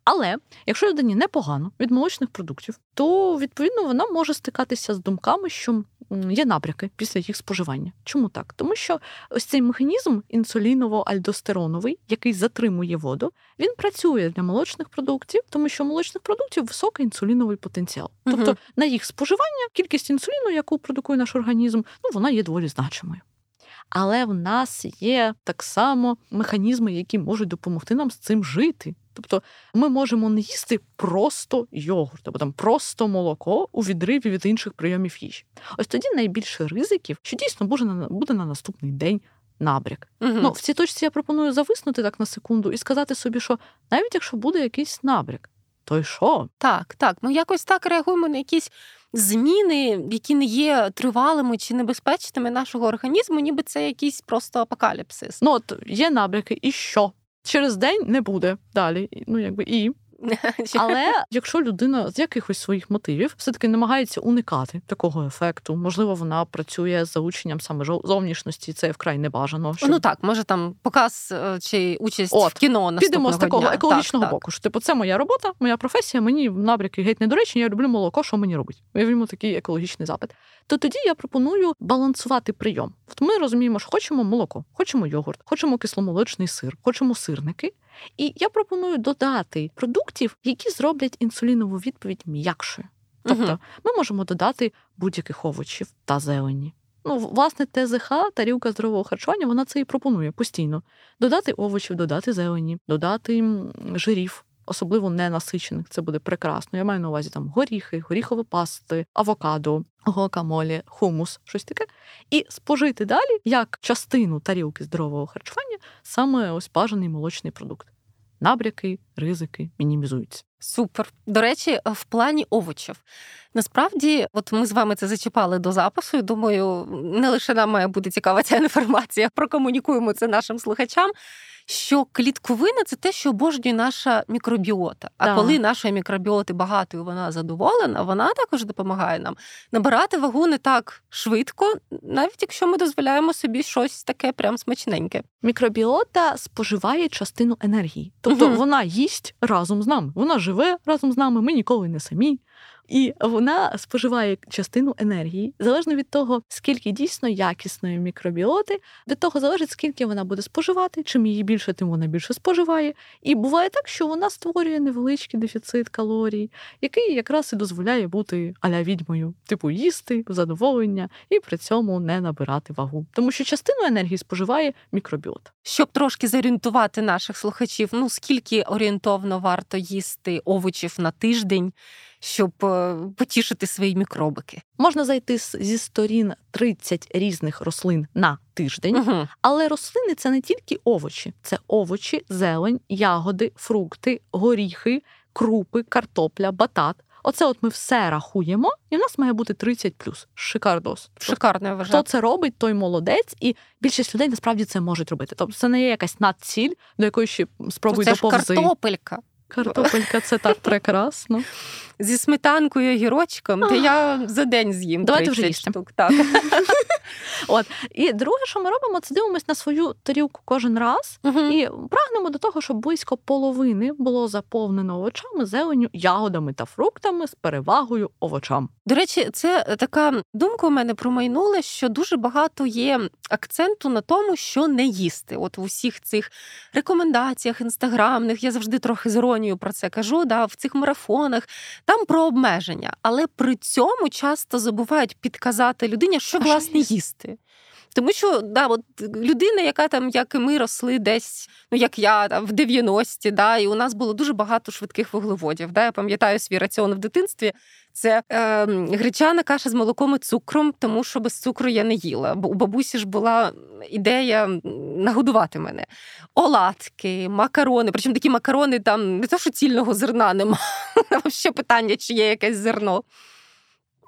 Але 0.05 0.37
якщо 0.67 0.89
людині 0.89 1.15
непогано 1.15 1.73
від 1.81 1.91
молочних 1.91 2.31
продуктів, 2.31 2.79
то 2.95 3.39
відповідно 3.39 3.85
вона 3.85 4.07
може 4.07 4.35
стикатися 4.35 4.95
з 4.95 4.99
думками, 4.99 5.49
що 5.49 5.85
є 6.31 6.45
набряки 6.45 6.91
після 6.97 7.21
їх 7.21 7.37
споживання. 7.37 7.93
Чому 8.05 8.29
так? 8.29 8.53
Тому 8.53 8.77
що 8.77 9.01
ось 9.31 9.45
цей 9.45 9.63
механізм 9.63 10.21
інсуліново-альдостероновий, 10.31 11.99
який 12.09 12.33
затримує 12.33 12.97
воду, 12.97 13.33
він 13.59 13.75
працює 13.79 14.33
для 14.37 14.43
молочних 14.43 14.89
продуктів, 14.89 15.41
тому 15.51 15.69
що 15.69 15.85
у 15.85 15.87
молочних 15.87 16.23
продуктів 16.23 16.67
високий 16.67 17.05
інсуліновий 17.05 17.57
потенціал. 17.57 18.11
Тобто 18.25 18.57
на 18.77 18.85
їх 18.85 19.05
споживання 19.05 19.69
кількість 19.73 20.11
інсуліну, 20.11 20.51
яку 20.51 20.79
продукує 20.79 21.19
наш 21.19 21.37
організм, 21.37 21.83
ну 22.05 22.11
вона 22.15 22.31
є 22.31 22.43
доволі 22.43 22.69
значимою. 22.69 23.21
Але 23.95 24.25
в 24.25 24.35
нас 24.35 24.87
є 25.01 25.35
так 25.45 25.63
само 25.63 26.17
механізми, 26.31 26.93
які 26.93 27.19
можуть 27.19 27.49
допомогти 27.49 27.95
нам 27.95 28.11
з 28.11 28.17
цим 28.17 28.45
жити. 28.45 28.95
Тобто 29.15 29.43
ми 29.75 29.89
можемо 29.89 30.31
не 30.31 30.41
їсти 30.41 30.81
просто 30.97 31.67
йогурт 31.73 32.29
або 32.29 32.39
там 32.39 32.53
просто 32.53 33.09
молоко 33.09 33.69
у 33.73 33.83
відриві 33.83 34.31
від 34.31 34.47
інших 34.47 34.73
прийомів 34.73 35.25
їжі. 35.25 35.45
Ось 35.79 35.87
тоді 35.87 36.09
найбільше 36.15 36.67
ризиків, 36.67 37.19
що 37.23 37.37
дійсно 37.37 37.67
буде 37.67 37.85
на 37.85 38.09
буде 38.09 38.35
на 38.35 38.45
наступний 38.45 38.93
день 38.93 39.21
набряк. 39.61 40.09
Мгм. 40.21 40.41
Ну 40.43 40.51
в 40.51 40.61
цій 40.61 40.75
точці 40.75 41.05
я 41.05 41.11
пропоную 41.11 41.53
зависнути 41.53 42.03
так 42.03 42.21
на 42.21 42.27
секунду 42.27 42.73
і 42.73 42.77
сказати 42.77 43.15
собі, 43.15 43.41
що 43.41 43.59
навіть 43.91 44.15
якщо 44.15 44.37
буде 44.37 44.59
якийсь 44.59 45.03
набряк, 45.03 45.51
то 45.85 45.99
й 45.99 46.05
що? 46.05 46.49
Так, 46.59 46.95
так. 46.95 47.17
Ми 47.23 47.33
якось 47.33 47.65
так 47.65 47.87
реагуємо 47.87 48.29
на 48.29 48.39
якісь 48.39 48.71
зміни, 49.13 50.09
які 50.11 50.35
не 50.35 50.45
є 50.45 50.91
тривалими 50.95 51.57
чи 51.57 51.75
небезпечними 51.75 52.51
нашого 52.51 52.87
організму, 52.87 53.41
ніби 53.41 53.63
це 53.63 53.87
якийсь 53.87 54.21
просто 54.21 54.61
апокаліпсис. 54.61 55.43
Ну 55.43 55.51
от 55.51 55.73
є 55.87 56.11
набряки, 56.11 56.59
і 56.63 56.73
що? 56.73 57.13
Через 57.43 57.77
день 57.77 58.03
не 58.07 58.21
буде 58.21 58.57
далі. 58.75 59.25
Ну 59.27 59.39
якби 59.39 59.65
і 59.67 59.91
Але 60.77 61.25
якщо 61.31 61.63
людина 61.63 62.11
з 62.11 62.19
якихось 62.19 62.59
своїх 62.59 62.91
мотивів 62.91 63.35
все-таки 63.37 63.69
намагається 63.69 64.21
уникати 64.21 64.83
такого 64.87 65.27
ефекту, 65.27 65.77
можливо, 65.77 66.15
вона 66.15 66.45
працює 66.45 67.05
з 67.05 67.13
заученням 67.13 67.61
саме 67.61 67.85
зовнішності, 67.85 68.73
це 68.73 68.91
вкрай 68.91 69.19
небажано. 69.19 69.75
Щоб... 69.77 69.91
Ну 69.91 70.01
так, 70.01 70.19
може 70.23 70.45
там 70.45 70.75
показ 70.83 71.33
е, 71.33 71.59
чи 71.61 71.97
участь 72.01 72.33
От, 72.35 72.55
в 72.55 72.59
кіно 72.59 72.91
наступного 72.91 73.01
Підемо 73.01 73.33
з 73.33 73.37
такого 73.37 73.63
дня. 73.63 73.75
екологічного 73.75 74.25
так, 74.25 74.33
боку. 74.33 74.51
Що 74.51 74.61
типу, 74.61 74.81
це 74.81 74.95
моя 74.95 75.19
робота, 75.19 75.53
моя 75.61 75.77
професія, 75.77 76.21
мені 76.21 76.51
набряки 76.51 77.03
геть 77.03 77.21
недоречні, 77.21 77.63
я 77.63 77.69
люблю 77.69 77.89
молоко, 77.89 78.23
що 78.23 78.37
мені 78.37 78.57
робить? 78.57 78.83
Уявімо 78.95 79.27
такий 79.27 79.55
екологічний 79.55 80.07
запит. 80.07 80.31
То 80.67 80.77
тоді 80.77 80.99
я 81.07 81.15
пропоную 81.15 81.73
балансувати 81.81 82.53
прийом. 82.53 82.95
От 83.11 83.21
ми 83.21 83.39
розуміємо, 83.39 83.79
що 83.79 83.91
хочемо 83.91 84.25
молоко, 84.25 84.65
хочемо 84.73 85.07
йогурт, 85.07 85.41
хочемо 85.45 85.79
кисломолочний 85.79 86.49
сир, 86.49 86.77
хочемо 86.83 87.15
сирники. 87.15 87.73
І 88.17 88.33
я 88.37 88.49
пропоную 88.49 88.99
додати 88.99 89.71
продуктів, 89.75 90.37
які 90.45 90.71
зроблять 90.71 91.17
інсулінову 91.19 91.77
відповідь 91.77 92.23
м'якшою. 92.27 92.89
Тобто 93.23 93.45
угу. 93.45 93.59
ми 93.85 93.97
можемо 93.97 94.25
додати 94.25 94.73
будь-яких 94.97 95.45
овочів 95.45 95.89
та 96.05 96.21
зелені. 96.21 96.75
Ну, 97.05 97.19
власне, 97.19 97.67
ТЗХ, 97.67 98.13
тарілка 98.35 98.73
здорового 98.73 99.05
харчування, 99.05 99.47
вона 99.47 99.65
це 99.65 99.81
і 99.81 99.85
пропонує 99.85 100.33
постійно. 100.33 100.83
Додати 101.21 101.53
овочів, 101.53 101.97
додати 101.97 102.33
зелені, 102.33 102.79
додати 102.89 103.45
жирів, 103.95 104.45
особливо 104.73 105.11
ненасичених. 105.11 105.87
Це 105.89 106.03
буде 106.03 106.19
прекрасно. 106.19 106.79
Я 106.79 106.85
маю 106.85 107.01
на 107.01 107.09
увазі 107.09 107.31
там 107.31 107.49
горіхи, 107.49 108.03
горіхові 108.09 108.43
пасти, 108.43 109.07
авокадо, 109.13 109.85
гуакамолі, 110.05 110.83
хумус, 110.87 111.41
щось 111.45 111.65
таке. 111.65 111.85
І 112.31 112.47
спожити 112.49 113.05
далі 113.05 113.41
як 113.45 113.79
частину 113.81 114.41
тарілки 114.41 114.85
здорового 114.85 115.27
харчування 115.27 115.79
саме 116.03 116.51
ось 116.51 116.71
бажаний 116.75 117.09
молочний 117.09 117.51
продукт. 117.51 117.87
Набряки, 118.41 118.99
ризики 119.17 119.71
мінімізуються. 119.79 120.45
Супер. 120.59 121.13
До 121.27 121.41
речі, 121.41 121.81
в 121.87 122.05
плані 122.05 122.47
овочів. 122.51 122.97
Насправді, 123.55 124.27
от 124.33 124.53
ми 124.53 124.67
з 124.67 124.73
вами 124.73 124.95
це 124.95 125.09
зачіпали 125.09 125.59
до 125.59 125.73
запису. 125.73 126.17
і 126.17 126.23
Думаю, 126.23 126.87
не 127.03 127.31
лише 127.31 127.55
нам 127.55 127.71
має 127.71 127.87
бути 127.87 128.11
цікава 128.11 128.43
ця 128.43 128.57
інформація. 128.57 129.29
Прокомунікуємо 129.35 130.13
це 130.13 130.29
нашим 130.29 130.59
слухачам. 130.59 131.11
Що 131.73 132.07
клітковина 132.13 132.83
це 132.87 132.97
те, 132.97 133.13
що 133.13 133.31
обожнює 133.31 133.75
наша 133.75 134.25
мікробіота. 134.29 135.11
А 135.19 135.25
Так. 135.27 135.37
коли 135.37 135.59
нашої 135.59 135.95
мікробіоти 135.95 136.53
багато 136.53 136.97
і 136.97 137.01
вона 137.01 137.33
задоволена, 137.33 138.03
вона 138.03 138.33
також 138.35 138.65
допомагає 138.65 139.19
нам 139.19 139.37
набирати 139.73 140.19
вагу 140.19 140.47
не 140.47 140.59
так 140.59 141.03
швидко, 141.09 141.75
навіть 142.03 142.39
якщо 142.43 142.67
ми 142.67 142.77
дозволяємо 142.77 143.33
собі 143.35 143.63
щось 143.63 144.05
таке 144.05 144.33
прям 144.33 144.59
смачненьке. 144.59 145.23
Мікробіота 145.43 146.37
споживає 146.37 147.09
частину 147.09 147.57
енергії, 147.61 148.13
тобто 148.21 148.49
Мгм. 148.49 148.57
вона 148.57 148.83
їсть 148.83 149.35
разом 149.41 149.83
з 149.83 149.87
нами. 149.87 150.13
Вона 150.15 150.39
живе 150.39 150.77
разом 150.87 151.13
з 151.13 151.17
нами. 151.17 151.43
Ми 151.43 151.53
ніколи 151.53 151.89
не 151.89 152.01
самі. 152.01 152.41
І 152.89 153.15
вона 153.21 153.79
споживає 153.79 154.37
частину 154.49 154.95
енергії 154.99 155.55
залежно 155.59 155.95
від 155.95 156.11
того, 156.11 156.43
скільки 156.49 156.91
дійсно 156.91 157.29
якісної 157.29 157.99
мікробіоти, 157.99 158.81
від 159.09 159.19
того 159.19 159.41
залежить, 159.41 159.71
скільки 159.71 160.07
вона 160.07 160.25
буде 160.25 160.43
споживати. 160.43 161.03
Чим 161.03 161.27
її 161.27 161.43
більше, 161.43 161.73
тим 161.73 161.89
вона 161.89 162.07
більше 162.07 162.35
споживає. 162.35 162.95
І 163.23 163.35
буває 163.35 163.71
так, 163.71 163.89
що 163.89 164.07
вона 164.07 164.31
створює 164.31 164.81
невеличкий 164.81 165.41
дефіцит 165.41 165.89
калорій, 165.89 166.51
який 166.81 167.15
якраз 167.15 167.53
і 167.53 167.57
дозволяє 167.57 168.07
бути 168.07 168.55
аля 168.61 168.83
відьмою, 168.83 169.35
типу 169.47 169.71
їсти 169.71 170.25
задоволення 170.29 171.09
і 171.31 171.41
при 171.41 171.57
цьому 171.57 172.01
не 172.01 172.21
набирати 172.21 172.73
вагу. 172.73 173.07
Тому 173.13 173.33
що 173.33 173.45
частину 173.45 173.87
енергії 173.87 174.19
споживає 174.19 174.73
мікробіота. 174.93 175.51
Щоб 175.63 175.89
трошки 175.93 176.29
зорієнтувати 176.29 177.03
наших 177.03 177.37
слухачів, 177.37 177.89
ну 177.93 178.11
скільки 178.11 178.63
орієнтовно 178.63 179.39
варто 179.39 179.77
їсти 179.77 180.43
овочів 180.45 180.95
на 180.99 181.11
тиждень, 181.11 181.73
щоб 182.25 182.53
е, 182.65 182.97
потішити 183.17 183.67
свої 183.67 183.97
мікробики. 183.97 184.63
Можна 184.79 185.05
зайти 185.05 185.39
зі 185.39 185.79
сторін 185.79 186.33
30 186.51 187.09
різних 187.15 187.61
рослин 187.61 188.07
на 188.15 188.39
тиждень, 188.55 188.97
Угу. 188.97 189.29
але 189.41 189.69
рослини 189.69 190.15
це 190.15 190.31
не 190.31 190.41
тільки 190.41 190.81
овочі, 190.85 191.35
це 191.43 191.59
овочі, 191.69 192.25
зелень, 192.29 192.81
ягоди, 192.89 193.53
фрукти, 193.57 194.21
горіхи, 194.33 195.03
крупи, 195.33 195.83
картопля, 195.83 196.53
батат. 196.53 196.97
Оце 197.25 197.47
от 197.47 197.59
ми 197.63 197.69
все 197.69 198.11
рахуємо, 198.11 198.71
і 198.91 198.97
в 198.97 198.99
нас 198.99 199.19
має 199.19 199.33
бути 199.33 199.55
30 199.55 199.95
плюс. 199.97 200.29
Шикардос. 200.35 201.11
Шикарно, 201.19 201.69
я 201.69 201.75
вважаю. 201.75 202.03
Хто 202.03 202.11
це 202.11 202.21
робить, 202.21 202.55
той 202.59 202.75
молодець, 202.75 203.35
і 203.41 203.57
більшість 203.81 204.15
людей 204.15 204.29
насправді 204.29 204.65
це 204.65 204.81
можуть 204.81 205.11
робити. 205.11 205.35
Тобто 205.39 205.55
це 205.55 205.69
не 205.69 205.81
є 205.81 205.89
якась 205.89 206.21
надціль, 206.21 206.73
до 206.99 207.05
якої 207.05 207.27
ще 207.27 207.47
спробуй 207.71 208.05
Це 208.05 208.15
ж 208.15 208.21
картопелька. 208.21 209.19
Картопелька 209.55 210.21
це 210.21 210.39
так 210.39 210.59
прекрасно. 210.59 211.43
Зі 211.99 212.19
сметанкою 212.19 212.93
і 212.93 212.97
гірочком, 212.97 213.61
то 213.61 213.75
я 213.75 214.21
за 214.27 214.45
день 214.45 214.73
з'їм 214.73 215.05
Давайте 215.05 215.31
30 215.31 215.45
вже 215.45 215.61
штук. 215.61 215.93
Так. 215.93 216.13
От 217.49 217.67
і 217.91 218.13
друге, 218.13 218.39
що 218.45 218.61
ми 218.61 218.71
робимо, 218.71 219.01
це 219.01 219.15
дивимось 219.15 219.49
на 219.49 219.55
свою 219.55 219.95
тарілку 220.03 220.41
кожен 220.45 220.79
раз 220.79 221.19
Мгм. 221.23 221.53
і 221.53 221.69
прагнемо 221.91 222.31
до 222.31 222.39
того, 222.39 222.61
щоб 222.61 222.77
близько 222.77 223.17
половини 223.17 223.93
було 223.99 224.29
заповнено 224.29 224.97
овочами, 224.97 225.45
зеленю, 225.47 225.89
ягодами 225.93 226.53
та 226.53 226.65
фруктами 226.65 227.27
з 227.27 227.35
перевагою 227.35 228.11
овочам. 228.21 228.69
До 228.87 228.95
речі, 228.95 229.29
це 229.33 229.77
така 229.79 230.23
думка 230.35 230.67
у 230.67 230.71
мене 230.71 230.95
промайнула, 230.95 231.63
що 231.63 231.89
дуже 231.89 232.17
багато 232.17 232.67
є 232.67 233.01
акценту 233.31 233.89
на 233.89 234.01
тому, 234.01 234.37
що 234.37 234.69
не 234.69 234.85
їсти. 234.85 235.37
От 235.37 235.59
в 235.59 235.63
усіх 235.63 236.01
цих 236.01 236.31
рекомендаціях 236.75 237.61
інстаграмних, 237.61 238.45
я 238.45 238.51
завжди 238.51 238.79
трохи 238.79 239.11
з 239.11 239.17
іронією 239.43 239.57
про 239.57 239.73
це 239.73 239.91
кажу, 239.91 240.25
да, 240.25 240.45
в 240.45 240.55
цих 240.55 240.75
марафонах, 240.75 241.49
там 241.85 242.07
про 242.07 242.23
обмеження, 242.23 242.93
але 243.03 243.27
при 243.27 243.57
цьому 243.57 244.09
часто 244.11 244.59
забувають 244.59 245.17
підказати 245.21 245.89
людині, 245.89 246.21
що 246.21 246.39
А 246.39 246.41
власне 246.41 246.81
їсти. 246.81 247.39
Тому 247.95 248.13
що 248.13 248.41
да, 248.41 248.67
от 248.67 248.81
людина, 249.01 249.63
яка 249.63 249.89
там, 249.89 250.09
як 250.09 250.35
і 250.35 250.39
ми 250.39 250.59
росли 250.59 250.99
десь, 250.99 251.49
ну 251.73 251.79
як 251.79 251.99
я 251.99 252.29
там 252.29 252.47
в 252.47 252.51
90-ті, 252.51 253.31
да, 253.31 253.59
і 253.59 253.67
у 253.67 253.75
нас 253.75 253.95
було 253.95 254.15
дуже 254.15 254.33
багато 254.33 254.73
швидких 254.73 255.13
вуглеводів. 255.13 255.73
Да, 255.73 255.85
Я 255.85 255.93
пам'ятаю 255.93 256.39
свій 256.39 256.59
раціон 256.59 256.95
в 256.95 256.99
дитинстві. 256.99 257.53
Це 257.93 258.23
е, 258.29 258.65
гречана 258.67 259.43
каша 259.43 259.71
з 259.71 259.75
молоком 259.75 260.15
і 260.15 260.19
цукром, 260.19 260.75
тому 260.79 261.05
що 261.05 261.21
без 261.21 261.41
цукру 261.41 261.69
я 261.69 261.85
не 261.85 261.95
їла. 261.95 262.35
Бо 262.35 262.49
у 262.49 262.55
бабусі 262.55 262.99
ж 262.99 263.07
була 263.07 263.53
ідея 263.91 264.47
нагодувати 264.97 265.59
мене. 265.59 265.87
Оладки, 266.35 267.29
макарони. 267.29 267.93
Причому 267.93 268.15
такі 268.15 268.31
макарони 268.31 268.79
там 268.79 269.19
не 269.19 269.27
то, 269.27 269.39
що 269.39 269.51
цільного 269.51 269.95
зерна 269.95 270.35
нема. 270.35 270.59
Ще 271.29 271.53
питання, 271.53 271.97
чи 271.97 272.15
є 272.15 272.29
якесь 272.29 272.57
зерно. 272.57 273.03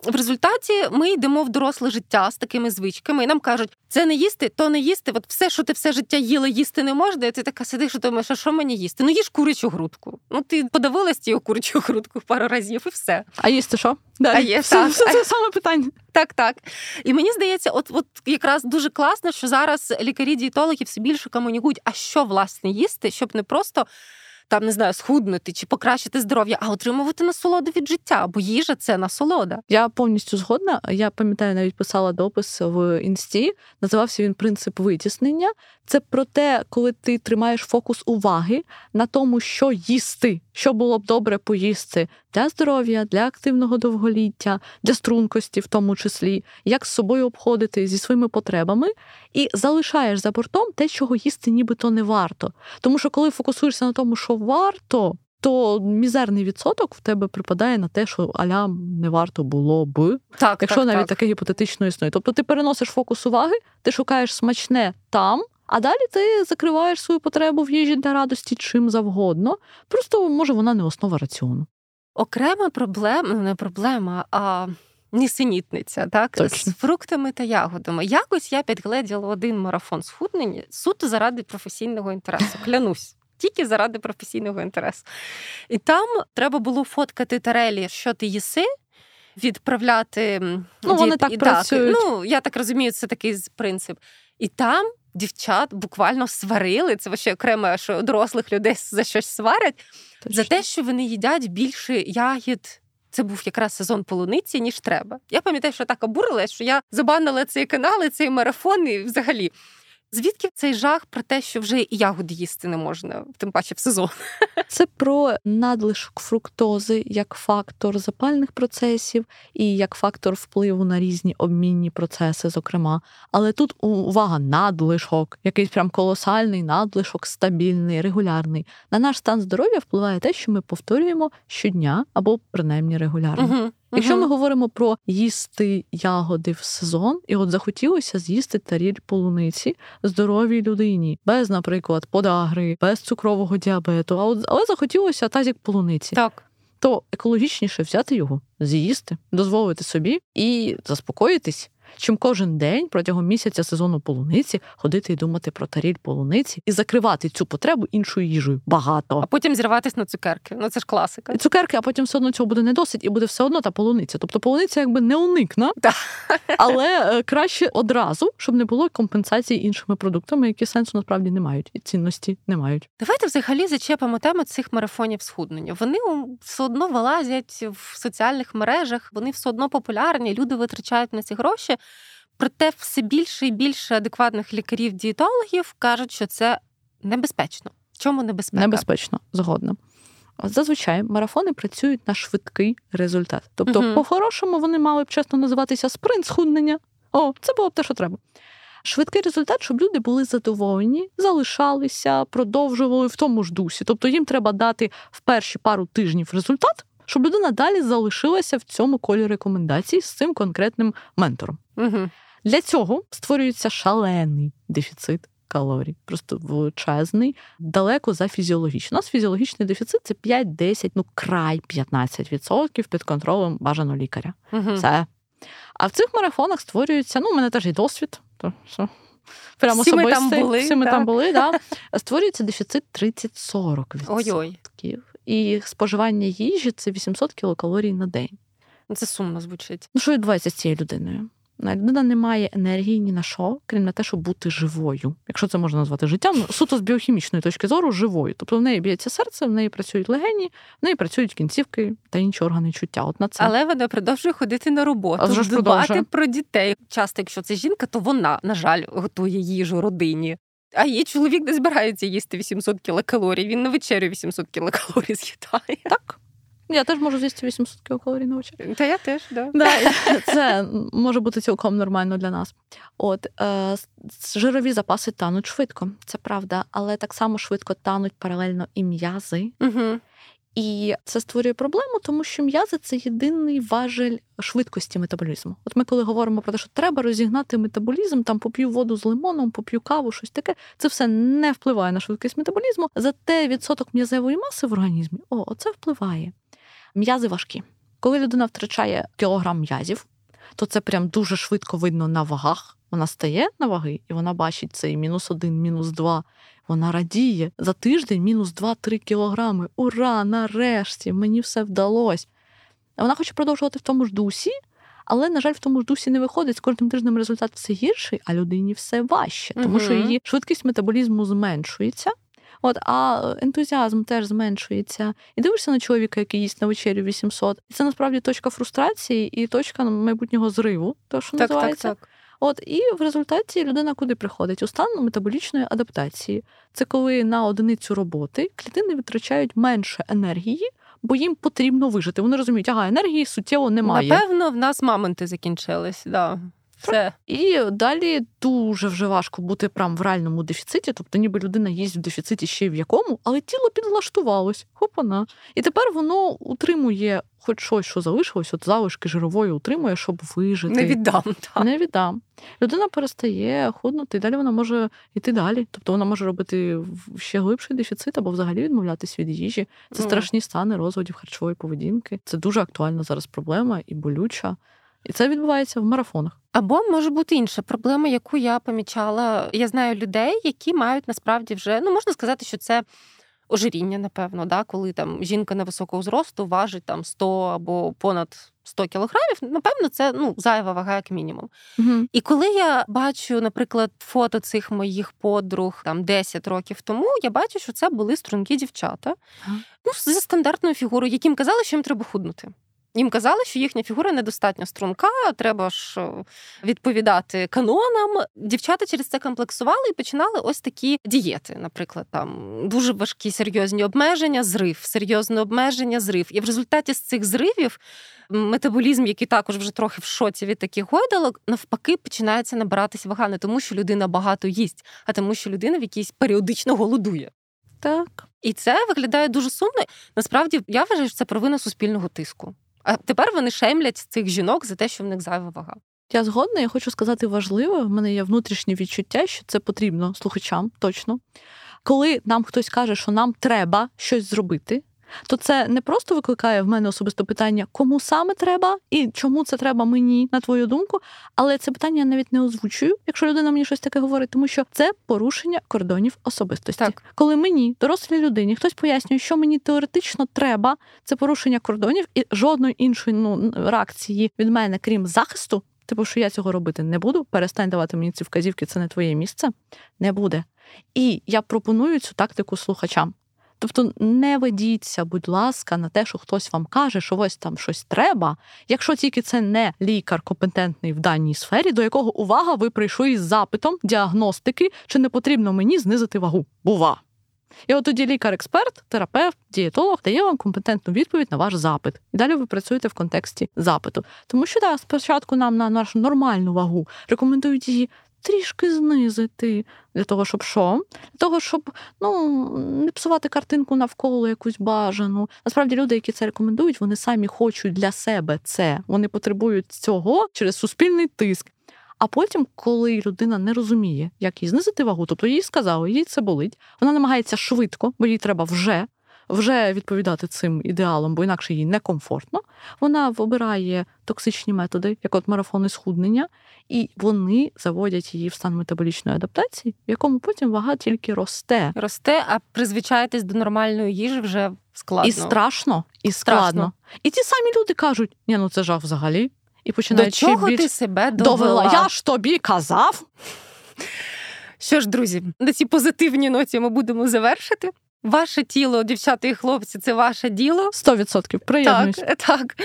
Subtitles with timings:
[0.04, 4.14] В результаті ми йдемо в доросле життя з такими звичками, і нам кажуть, це не
[4.14, 5.12] їсти, то не їсти.
[5.14, 7.26] От все, що ти все життя їла, їсти не можна.
[7.26, 9.04] І ти така сидиш і думаєш, а що мені їсти?
[9.04, 10.18] Ну їж курячу грудку.
[10.30, 13.24] Ну ти подивилась тією курячу грудку пару разів, і все.
[13.36, 13.96] А їсти що?
[14.20, 14.36] Далі.
[14.36, 14.90] А є, все, так.
[14.90, 15.90] все це саме питання.
[16.12, 16.56] Так, так.
[17.04, 21.92] І мені здається, от, от якраз дуже класно, що зараз лікарі-дієтологи все більше комунікують, а
[21.92, 23.86] що власне їсти, щоб не просто.
[24.48, 28.98] Там не знаю, схуднути чи покращити здоров'я, а отримувати насолоду від життя, бо їжа це
[28.98, 29.58] насолода.
[29.68, 30.80] Я повністю згодна.
[30.90, 33.52] Я пам'ятаю, навіть писала допис в інсті.
[33.80, 35.50] Називався він принцип витіснення.
[35.86, 41.04] Це про те, коли ти тримаєш фокус уваги на тому, що їсти, що було б
[41.04, 47.26] добре поїсти для здоров'я, для активного довголіття, для стрункості, в тому числі, як з собою
[47.26, 48.88] обходити зі своїми потребами,
[49.32, 52.52] і залишаєш за бортом те, чого їсти нібито не варто.
[52.80, 55.14] Тому що коли фокусуєшся на тому, що варто.
[55.40, 58.68] То мізерний відсоток в тебе припадає на те, що аля
[59.00, 61.18] не варто було б, Так, якщо так, навіть так.
[61.18, 62.10] таке гіпотетично існує.
[62.10, 67.62] Тобто ти переносиш фокус уваги, ти шукаєш смачне там, а далі ти закриваєш свою потребу
[67.62, 69.58] в їжі для радості чим завгодно.
[69.88, 71.66] Просто може вона не основа раціону.
[72.14, 74.66] Окрема проблема, ну не проблема, а
[75.12, 76.30] нісенітниця, так?
[76.36, 76.72] Точно.
[76.72, 78.04] З фруктами та ягодами.
[78.04, 82.58] Якось я підгледіла один марафон схуднення суто заради професійного інтересу.
[82.64, 83.16] Клянусь.
[83.38, 85.02] Тільки заради професійного інтересу.
[85.68, 88.64] І там треба було фоткати тарелі, що ти їси,
[89.44, 90.40] відправляти.
[90.82, 91.96] Ну, вони так і працюють.
[92.00, 93.98] Ну, я так розумію, це такий принцип.
[94.38, 96.96] І там дівчат буквально сварили.
[96.96, 99.84] Це ще окремо, що дорослих людей за щось сварять.
[100.26, 102.80] За те, що вони їдять більше ягід.
[103.10, 105.18] Це був якраз сезон полуниці, ніж треба.
[105.30, 109.52] Я пам'ятаю, що так обурилась, що я забанила цей канал, і цей марафон, і взагалі.
[110.14, 113.78] Звідки цей жах про те, що вже і ягоди їсти не можна, тим паче в
[113.78, 114.08] сезон?
[114.68, 121.90] Це про надлишок фруктози як фактор запальних процесів і як фактор впливу на різні обмінні
[121.90, 123.00] процеси, зокрема.
[123.32, 128.66] Але тут увага, надлишок, якийсь прям колосальний надлишок, стабільний, регулярний.
[128.90, 133.44] На наш стан здоров'я впливає те, що ми повторюємо щодня або принаймні регулярно.
[133.44, 133.72] Угу.
[133.96, 140.62] Якщо ми говоримо про їсти ягоди в сезон, і от захотілося з'їсти таріль полуниці здоровій
[140.62, 146.42] людині, без, наприклад, подагри, без цукрового діабету, а от але захотілося тазік полуниці, Так.
[146.78, 151.70] то екологічніше взяти його, з'їсти, дозволити собі і заспокоїтись.
[151.96, 157.28] Чим кожен день протягом місяця сезону полуниці ходити і думати про таріль полуниці і закривати
[157.28, 158.60] цю потребу іншою їжею.
[158.66, 159.20] Багато.
[159.20, 160.56] А потім зірватися на цукерки.
[160.60, 161.32] Ну це ж класика.
[161.32, 163.70] І цукерки, а потім все одно цього буде не досить, і буде все одно та
[163.70, 164.18] полуниця.
[164.18, 165.72] Тобто полуниця якби не уникна,
[166.58, 171.70] але е, краще одразу, щоб не було компенсації іншими продуктами, які сенсу насправді не мають
[171.72, 172.90] і цінності не мають.
[173.00, 175.76] Давайте взагалі зачепимо тему цих марафонів схуднення.
[175.80, 175.98] Вони
[176.40, 181.76] все одно вилазять в соціальних мережах, вони все одно популярні, люди витрачають на ці гроші.
[182.36, 186.58] Проте все більше і більше адекватних лікарів-дієтологів кажуть, що це
[187.02, 187.70] небезпечно.
[187.98, 188.60] Чому небезпека?
[188.60, 189.74] Небезпечно, згодна.
[190.44, 193.42] Зазвичай марафони працюють на швидкий результат.
[193.54, 193.94] Тобто, Мгм.
[193.94, 196.78] по-хорошому, вони мали б чесно називатися спринт схуднення.
[197.12, 198.18] О, це було б те, що треба.
[198.82, 203.84] Швидкий результат, щоб люди були задоволені, залишалися, продовжували в тому ж дусі.
[203.84, 208.98] Тобто їм треба дати в перші пару тижнів результат, щоб людина далі залишилася в цьому
[208.98, 211.58] колі рекомендацій з цим конкретним ментором.
[211.76, 212.10] Угу.
[212.44, 218.94] Для цього створюється шалений дефіцит калорій, просто величезний, далеко за фізіологічно.
[218.94, 224.34] У нас фізіологічний дефіцит це 5-10, ну край 15% під контролем бажаного лікаря.
[224.52, 224.74] Угу.
[224.74, 225.06] Все.
[225.74, 228.20] А в цих марафонах створюється, ну, у мене теж є досвід.
[228.36, 228.88] То, що
[229.58, 230.94] Прямо Всі ми там були, Всі ми так.
[230.94, 231.52] там були, да.
[231.98, 234.04] Створюється дефіцит 30-40%.
[234.08, 234.58] Ой-ой.
[235.26, 238.38] І споживання їжі це 800 кілокалорій на день.
[238.94, 239.88] Це сумно звучить.
[239.94, 241.28] Ну, що відбувається з цією людиною?
[241.60, 245.58] Людина не має енергії ні на що, крім на те, щоб бути живою, якщо це
[245.58, 248.34] можна назвати життям, ну, суто з біохімічної точки зору живою.
[248.38, 250.46] Тобто в неї б'ється серце, в неї працюють легені,
[250.82, 253.02] в неї працюють кінцівки та інші органи чуття.
[253.04, 253.44] От на це.
[253.44, 256.02] Але вона продовжує ходити на роботу, А дбати продовжує.
[256.02, 256.76] про дітей.
[256.88, 260.36] Часто, якщо це жінка, то вона, на жаль, готує їжу родині.
[260.74, 263.46] А її чоловік не збирається їсти 800 кілокалорій.
[263.46, 265.78] Він на вечерю 800 кілокалорій з'їдає.
[265.84, 266.20] Так.
[266.68, 268.74] Я теж можу з'їсти 800 кілокалорій на вечерю.
[268.74, 269.50] Та я теж, да.
[269.54, 269.70] Да,
[270.26, 272.54] це може бути цілком нормально для нас.
[272.98, 273.76] От е,
[274.36, 279.52] жирові запаси тануть швидко, це правда, але так само швидко тануть паралельно і м'язи.
[279.60, 279.98] Угу.
[280.54, 285.56] І це створює проблему, тому що м'язи це єдиний важель швидкості метаболізму.
[285.64, 289.50] От ми, коли говоримо про те, що треба розігнати метаболізм, там поп'ю воду з лимоном,
[289.50, 292.90] поп'ю каву, щось таке, це все не впливає на швидкість метаболізму.
[292.96, 296.32] Зате відсоток м'язевої маси в організмі, о, оце впливає.
[296.94, 297.62] М'язи важкі.
[298.00, 300.06] Коли людина втрачає кілограм м'язів,
[300.56, 302.78] то це прям дуже швидко видно на вагах.
[302.94, 306.24] Вона стає на ваги, і вона бачить цей мінус один, мінус два.
[306.68, 309.68] Вона радіє за тиждень мінус 2-3 кілограми.
[309.76, 310.24] Ура!
[310.24, 312.26] Нарешті мені все вдалося.
[312.96, 314.50] Вона хоче продовжувати в тому ж дусі,
[315.04, 316.56] але, на жаль, в тому ж дусі не виходить.
[316.56, 321.24] З кожним тижнем результат все гірший, а людині все важче, тому що її швидкість метаболізму
[321.24, 322.10] зменшується.
[322.62, 325.14] От, а ентузіазм теж зменшується.
[325.36, 327.58] І дивишся на чоловіка, який їсть на вечерю 800.
[327.70, 332.08] І це насправді точка фрустрації і точка майбутнього зриву, то що Так, так, так.
[332.40, 334.62] От і в результаті людина куди приходить?
[334.62, 336.44] У стан метаболічної адаптації.
[336.72, 340.70] Це коли на одиницю роботи клітини витрачають менше енергії,
[341.02, 342.22] бо їм потрібно вижити.
[342.22, 344.08] Вони розуміють, ага, енергії суттєво немає.
[344.08, 346.02] Напевно, в нас мамонти закінчились.
[346.06, 346.38] Да.
[346.78, 347.12] Все.
[347.26, 350.92] І далі дуже вже важко бути прям в реальному дефіциті.
[350.92, 354.66] Тобто, ніби людина їсть в дефіциті ще й в якому, але тіло підлаштувалось.
[354.72, 355.26] Хопана.
[355.54, 360.74] І тепер воно утримує хоч щось, що залишилось, от залишки жирової утримує, щоб вижити.
[360.74, 361.22] Не віддам.
[361.54, 361.64] Так.
[361.64, 362.22] Не віддам.
[362.62, 365.66] Людина перестає худнути, і далі вона може йти далі.
[365.70, 366.78] Тобто вона може робити
[367.16, 369.68] ще глибший дефіцит або взагалі відмовлятись від їжі.
[369.92, 370.08] Це Ну.
[370.08, 372.20] страшні стани розводів харчової поведінки.
[372.24, 374.56] Це дуже актуальна зараз проблема і болюча.
[375.04, 376.40] І це відбувається в марафонах.
[376.52, 379.50] Або може бути інша проблема, яку я помічала.
[379.52, 382.82] Я знаю людей, які мають насправді вже ну можна сказати, що це
[383.48, 389.38] ожиріння, напевно, да, коли там жінка невисокого зросту важить там 100 або понад 100 кілограмів.
[389.42, 391.48] Напевно, це ну зайва вага, як мінімум.
[391.78, 392.06] Угу.
[392.12, 397.58] І коли я бачу, наприклад, фото цих моїх подруг там 10 років тому, я бачу,
[397.58, 399.14] що це були стрункі дівчата,
[399.46, 399.56] Ага.
[399.84, 402.48] ну зі стандартною фігурою, яким казали, що їм треба худнути.
[402.96, 406.24] Їм казали, що їхня фігура недостатньо струнка, треба ж е,
[406.64, 408.24] відповідати канонам.
[408.36, 411.56] Дівчата через це комплексували і починали ось такі дієти.
[411.60, 416.26] Наприклад, там дуже важкі серйозні обмеження, зрив, серйозне обмеження, зрив.
[416.30, 417.78] І в результаті з цих зривів
[418.30, 423.38] метаболізм, який також вже трохи в шоці від таких гойдалок, навпаки, починається набиратись вага не
[423.38, 427.30] тому, що людина багато їсть, а тому, що людина в якійсь періодично голодує.
[427.80, 428.28] Так.
[428.42, 429.82] І це виглядає дуже сумно.
[430.16, 432.54] Насправді, я вважаю, що це провина суспільного тиску.
[432.84, 435.74] А тепер вони шемлять цих жінок за те, що в них зайва вага.
[436.12, 437.84] Я згодна, я хочу сказати важливо.
[437.84, 441.18] В мене є внутрішнє відчуття, що це потрібно слухачам точно.
[441.82, 444.82] Коли нам хтось каже, що нам треба щось зробити,
[445.26, 449.56] то це не просто викликає в мене особисто питання, кому саме треба і чому це
[449.56, 451.00] треба мені, на твою думку.
[451.36, 454.62] Але це питання я навіть не озвучую, якщо людина мені щось таке говорить, тому що
[454.72, 456.84] це порушення кордонів особистості.
[456.84, 457.02] Так.
[457.14, 462.74] Коли мені, дорослій людині, хтось пояснює, що мені теоретично треба, це порушення кордонів і жодної
[462.78, 465.62] іншої ну, реакції від мене, крім захисту.
[465.86, 469.14] Типу, що я цього робити не буду, перестань давати мені ці вказівки, це не твоє
[469.14, 469.48] місце,
[470.00, 470.44] не буде.
[470.94, 473.14] І я пропоную цю тактику слухачам.
[473.66, 477.84] Тобто не ведіться, будь ласка, на те, що хтось вам каже, що ось там щось
[477.84, 478.36] треба,
[478.68, 483.20] якщо тільки це не лікар компетентний в даній сфері, до якого увага, ви прийшли із
[483.20, 486.46] запитом діагностики, чи не потрібно мені знизити вагу.
[486.64, 487.00] Бува.
[487.66, 491.94] І от тоді лікар-експерт, терапевт, дієтолог дає вам компетентну відповідь на ваш запит.
[492.14, 494.04] І далі ви працюєте в контексті запиту.
[494.26, 497.90] Тому що да, спочатку нам на нашу нормальну вагу рекомендують її
[498.24, 500.82] трішки знизити для того, щоб що?
[500.92, 505.28] Для того, щоб ну не псувати картинку навколо якусь бажану.
[505.46, 508.80] Насправді люди, які це рекомендують, вони самі хочуть для себе це.
[508.86, 511.50] Вони потребують цього через суспільний тиск.
[511.98, 516.20] А потім, коли людина не розуміє, як їй знизити вагу, тобто їй сказали, їй це
[516.20, 518.86] болить, вона намагається швидко, бо їй треба вже
[519.28, 522.40] вже відповідати цим ідеалам, бо інакше їй некомфортно.
[522.80, 526.28] Вона вибирає токсичні методи, як от марафони схуднення,
[526.68, 531.72] і вони заводять її в стан метаболічної адаптації, в якому потім вага тільки росте.
[531.74, 535.08] Росте, а призвичаєтесь до нормальної їжі вже складно.
[535.08, 536.72] І страшно, і складно.
[536.82, 537.00] Страшно.
[537.02, 539.30] І ті самі люди кажуть: ні, ну це жах взагалі.
[539.64, 540.60] І починають До чого більш...
[540.60, 541.36] ти себе довела?
[541.36, 541.70] довела.
[541.72, 543.02] Я ж тобі казав.
[544.58, 547.70] Що ж, друзі, на цій позитивній ноті ми будемо завершити.
[548.04, 550.70] Ваше тіло, дівчата і хлопці, це ваше діло.
[550.72, 551.96] 100% приєднуюсь.
[551.96, 552.56] Так, так.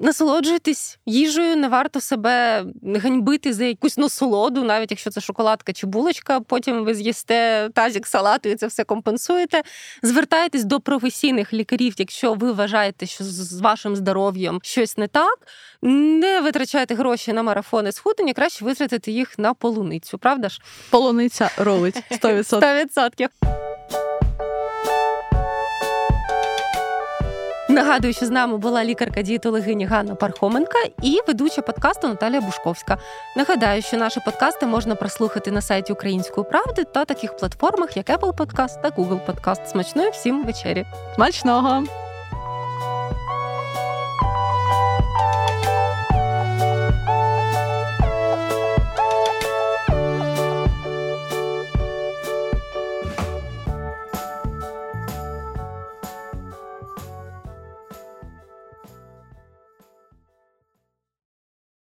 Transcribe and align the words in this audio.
Насолоджуйтесь 0.00 0.98
їжею, 1.06 1.56
не 1.56 1.68
варто 1.68 2.00
себе 2.00 2.64
ганьбити 2.94 3.52
за 3.52 3.64
якусь 3.64 3.98
насолоду, 3.98 4.64
навіть 4.64 4.90
якщо 4.90 5.10
це 5.10 5.20
шоколадка 5.20 5.72
чи 5.72 5.86
булочка. 5.86 6.40
Потім 6.40 6.84
ви 6.84 6.94
з'їсте 6.94 7.68
тазік 7.74 8.06
салату 8.06 8.48
і 8.48 8.54
це 8.54 8.66
все 8.66 8.84
компенсуєте. 8.84 9.62
Звертайтесь 10.02 10.64
до 10.64 10.80
професійних 10.80 11.52
лікарів, 11.52 11.94
якщо 11.98 12.34
ви 12.34 12.52
вважаєте, 12.52 13.06
що 13.06 13.24
з 13.24 13.60
вашим 13.60 13.96
здоров'ям 13.96 14.60
щось 14.62 14.96
не 14.96 15.08
так. 15.08 15.38
Не 15.82 16.40
витрачайте 16.40 16.94
гроші 16.94 17.32
на 17.32 17.42
марафони 17.42 17.92
схуднення, 17.92 18.32
краще 18.32 18.64
витратити 18.64 19.10
їх 19.10 19.38
на 19.38 19.54
полуницю, 19.54 20.18
правда 20.18 20.48
ж? 20.48 20.60
Полуниця 20.90 21.50
ролить 21.56 22.02
100%. 22.10 22.60
100%. 22.98 23.75
Нагадую, 27.76 28.12
що 28.12 28.26
з 28.26 28.30
нами 28.30 28.58
була 28.58 28.84
лікарка-дієтологиня 28.84 29.86
Ганна 29.86 30.14
Пархоменка 30.14 30.78
і 31.02 31.20
ведуча 31.26 31.62
подкасту 31.62 32.08
Наталія 32.08 32.40
Бушковська. 32.40 32.98
Нагадаю, 33.36 33.82
що 33.82 33.96
наші 33.96 34.20
подкасти 34.20 34.66
можна 34.66 34.94
прослухати 34.94 35.50
на 35.50 35.60
сайті 35.60 35.92
Української 35.92 36.46
правди 36.50 36.84
та 36.84 37.04
таких 37.04 37.36
платформах, 37.36 37.96
як 37.96 38.06
Apple 38.06 38.32
Podcast 38.32 38.82
та 38.82 38.88
Google 38.88 39.20
Podcast. 39.26 39.66
Смачної 39.66 40.10
всім 40.10 40.44
вечері. 40.44 40.86
Смачного! 41.14 42.05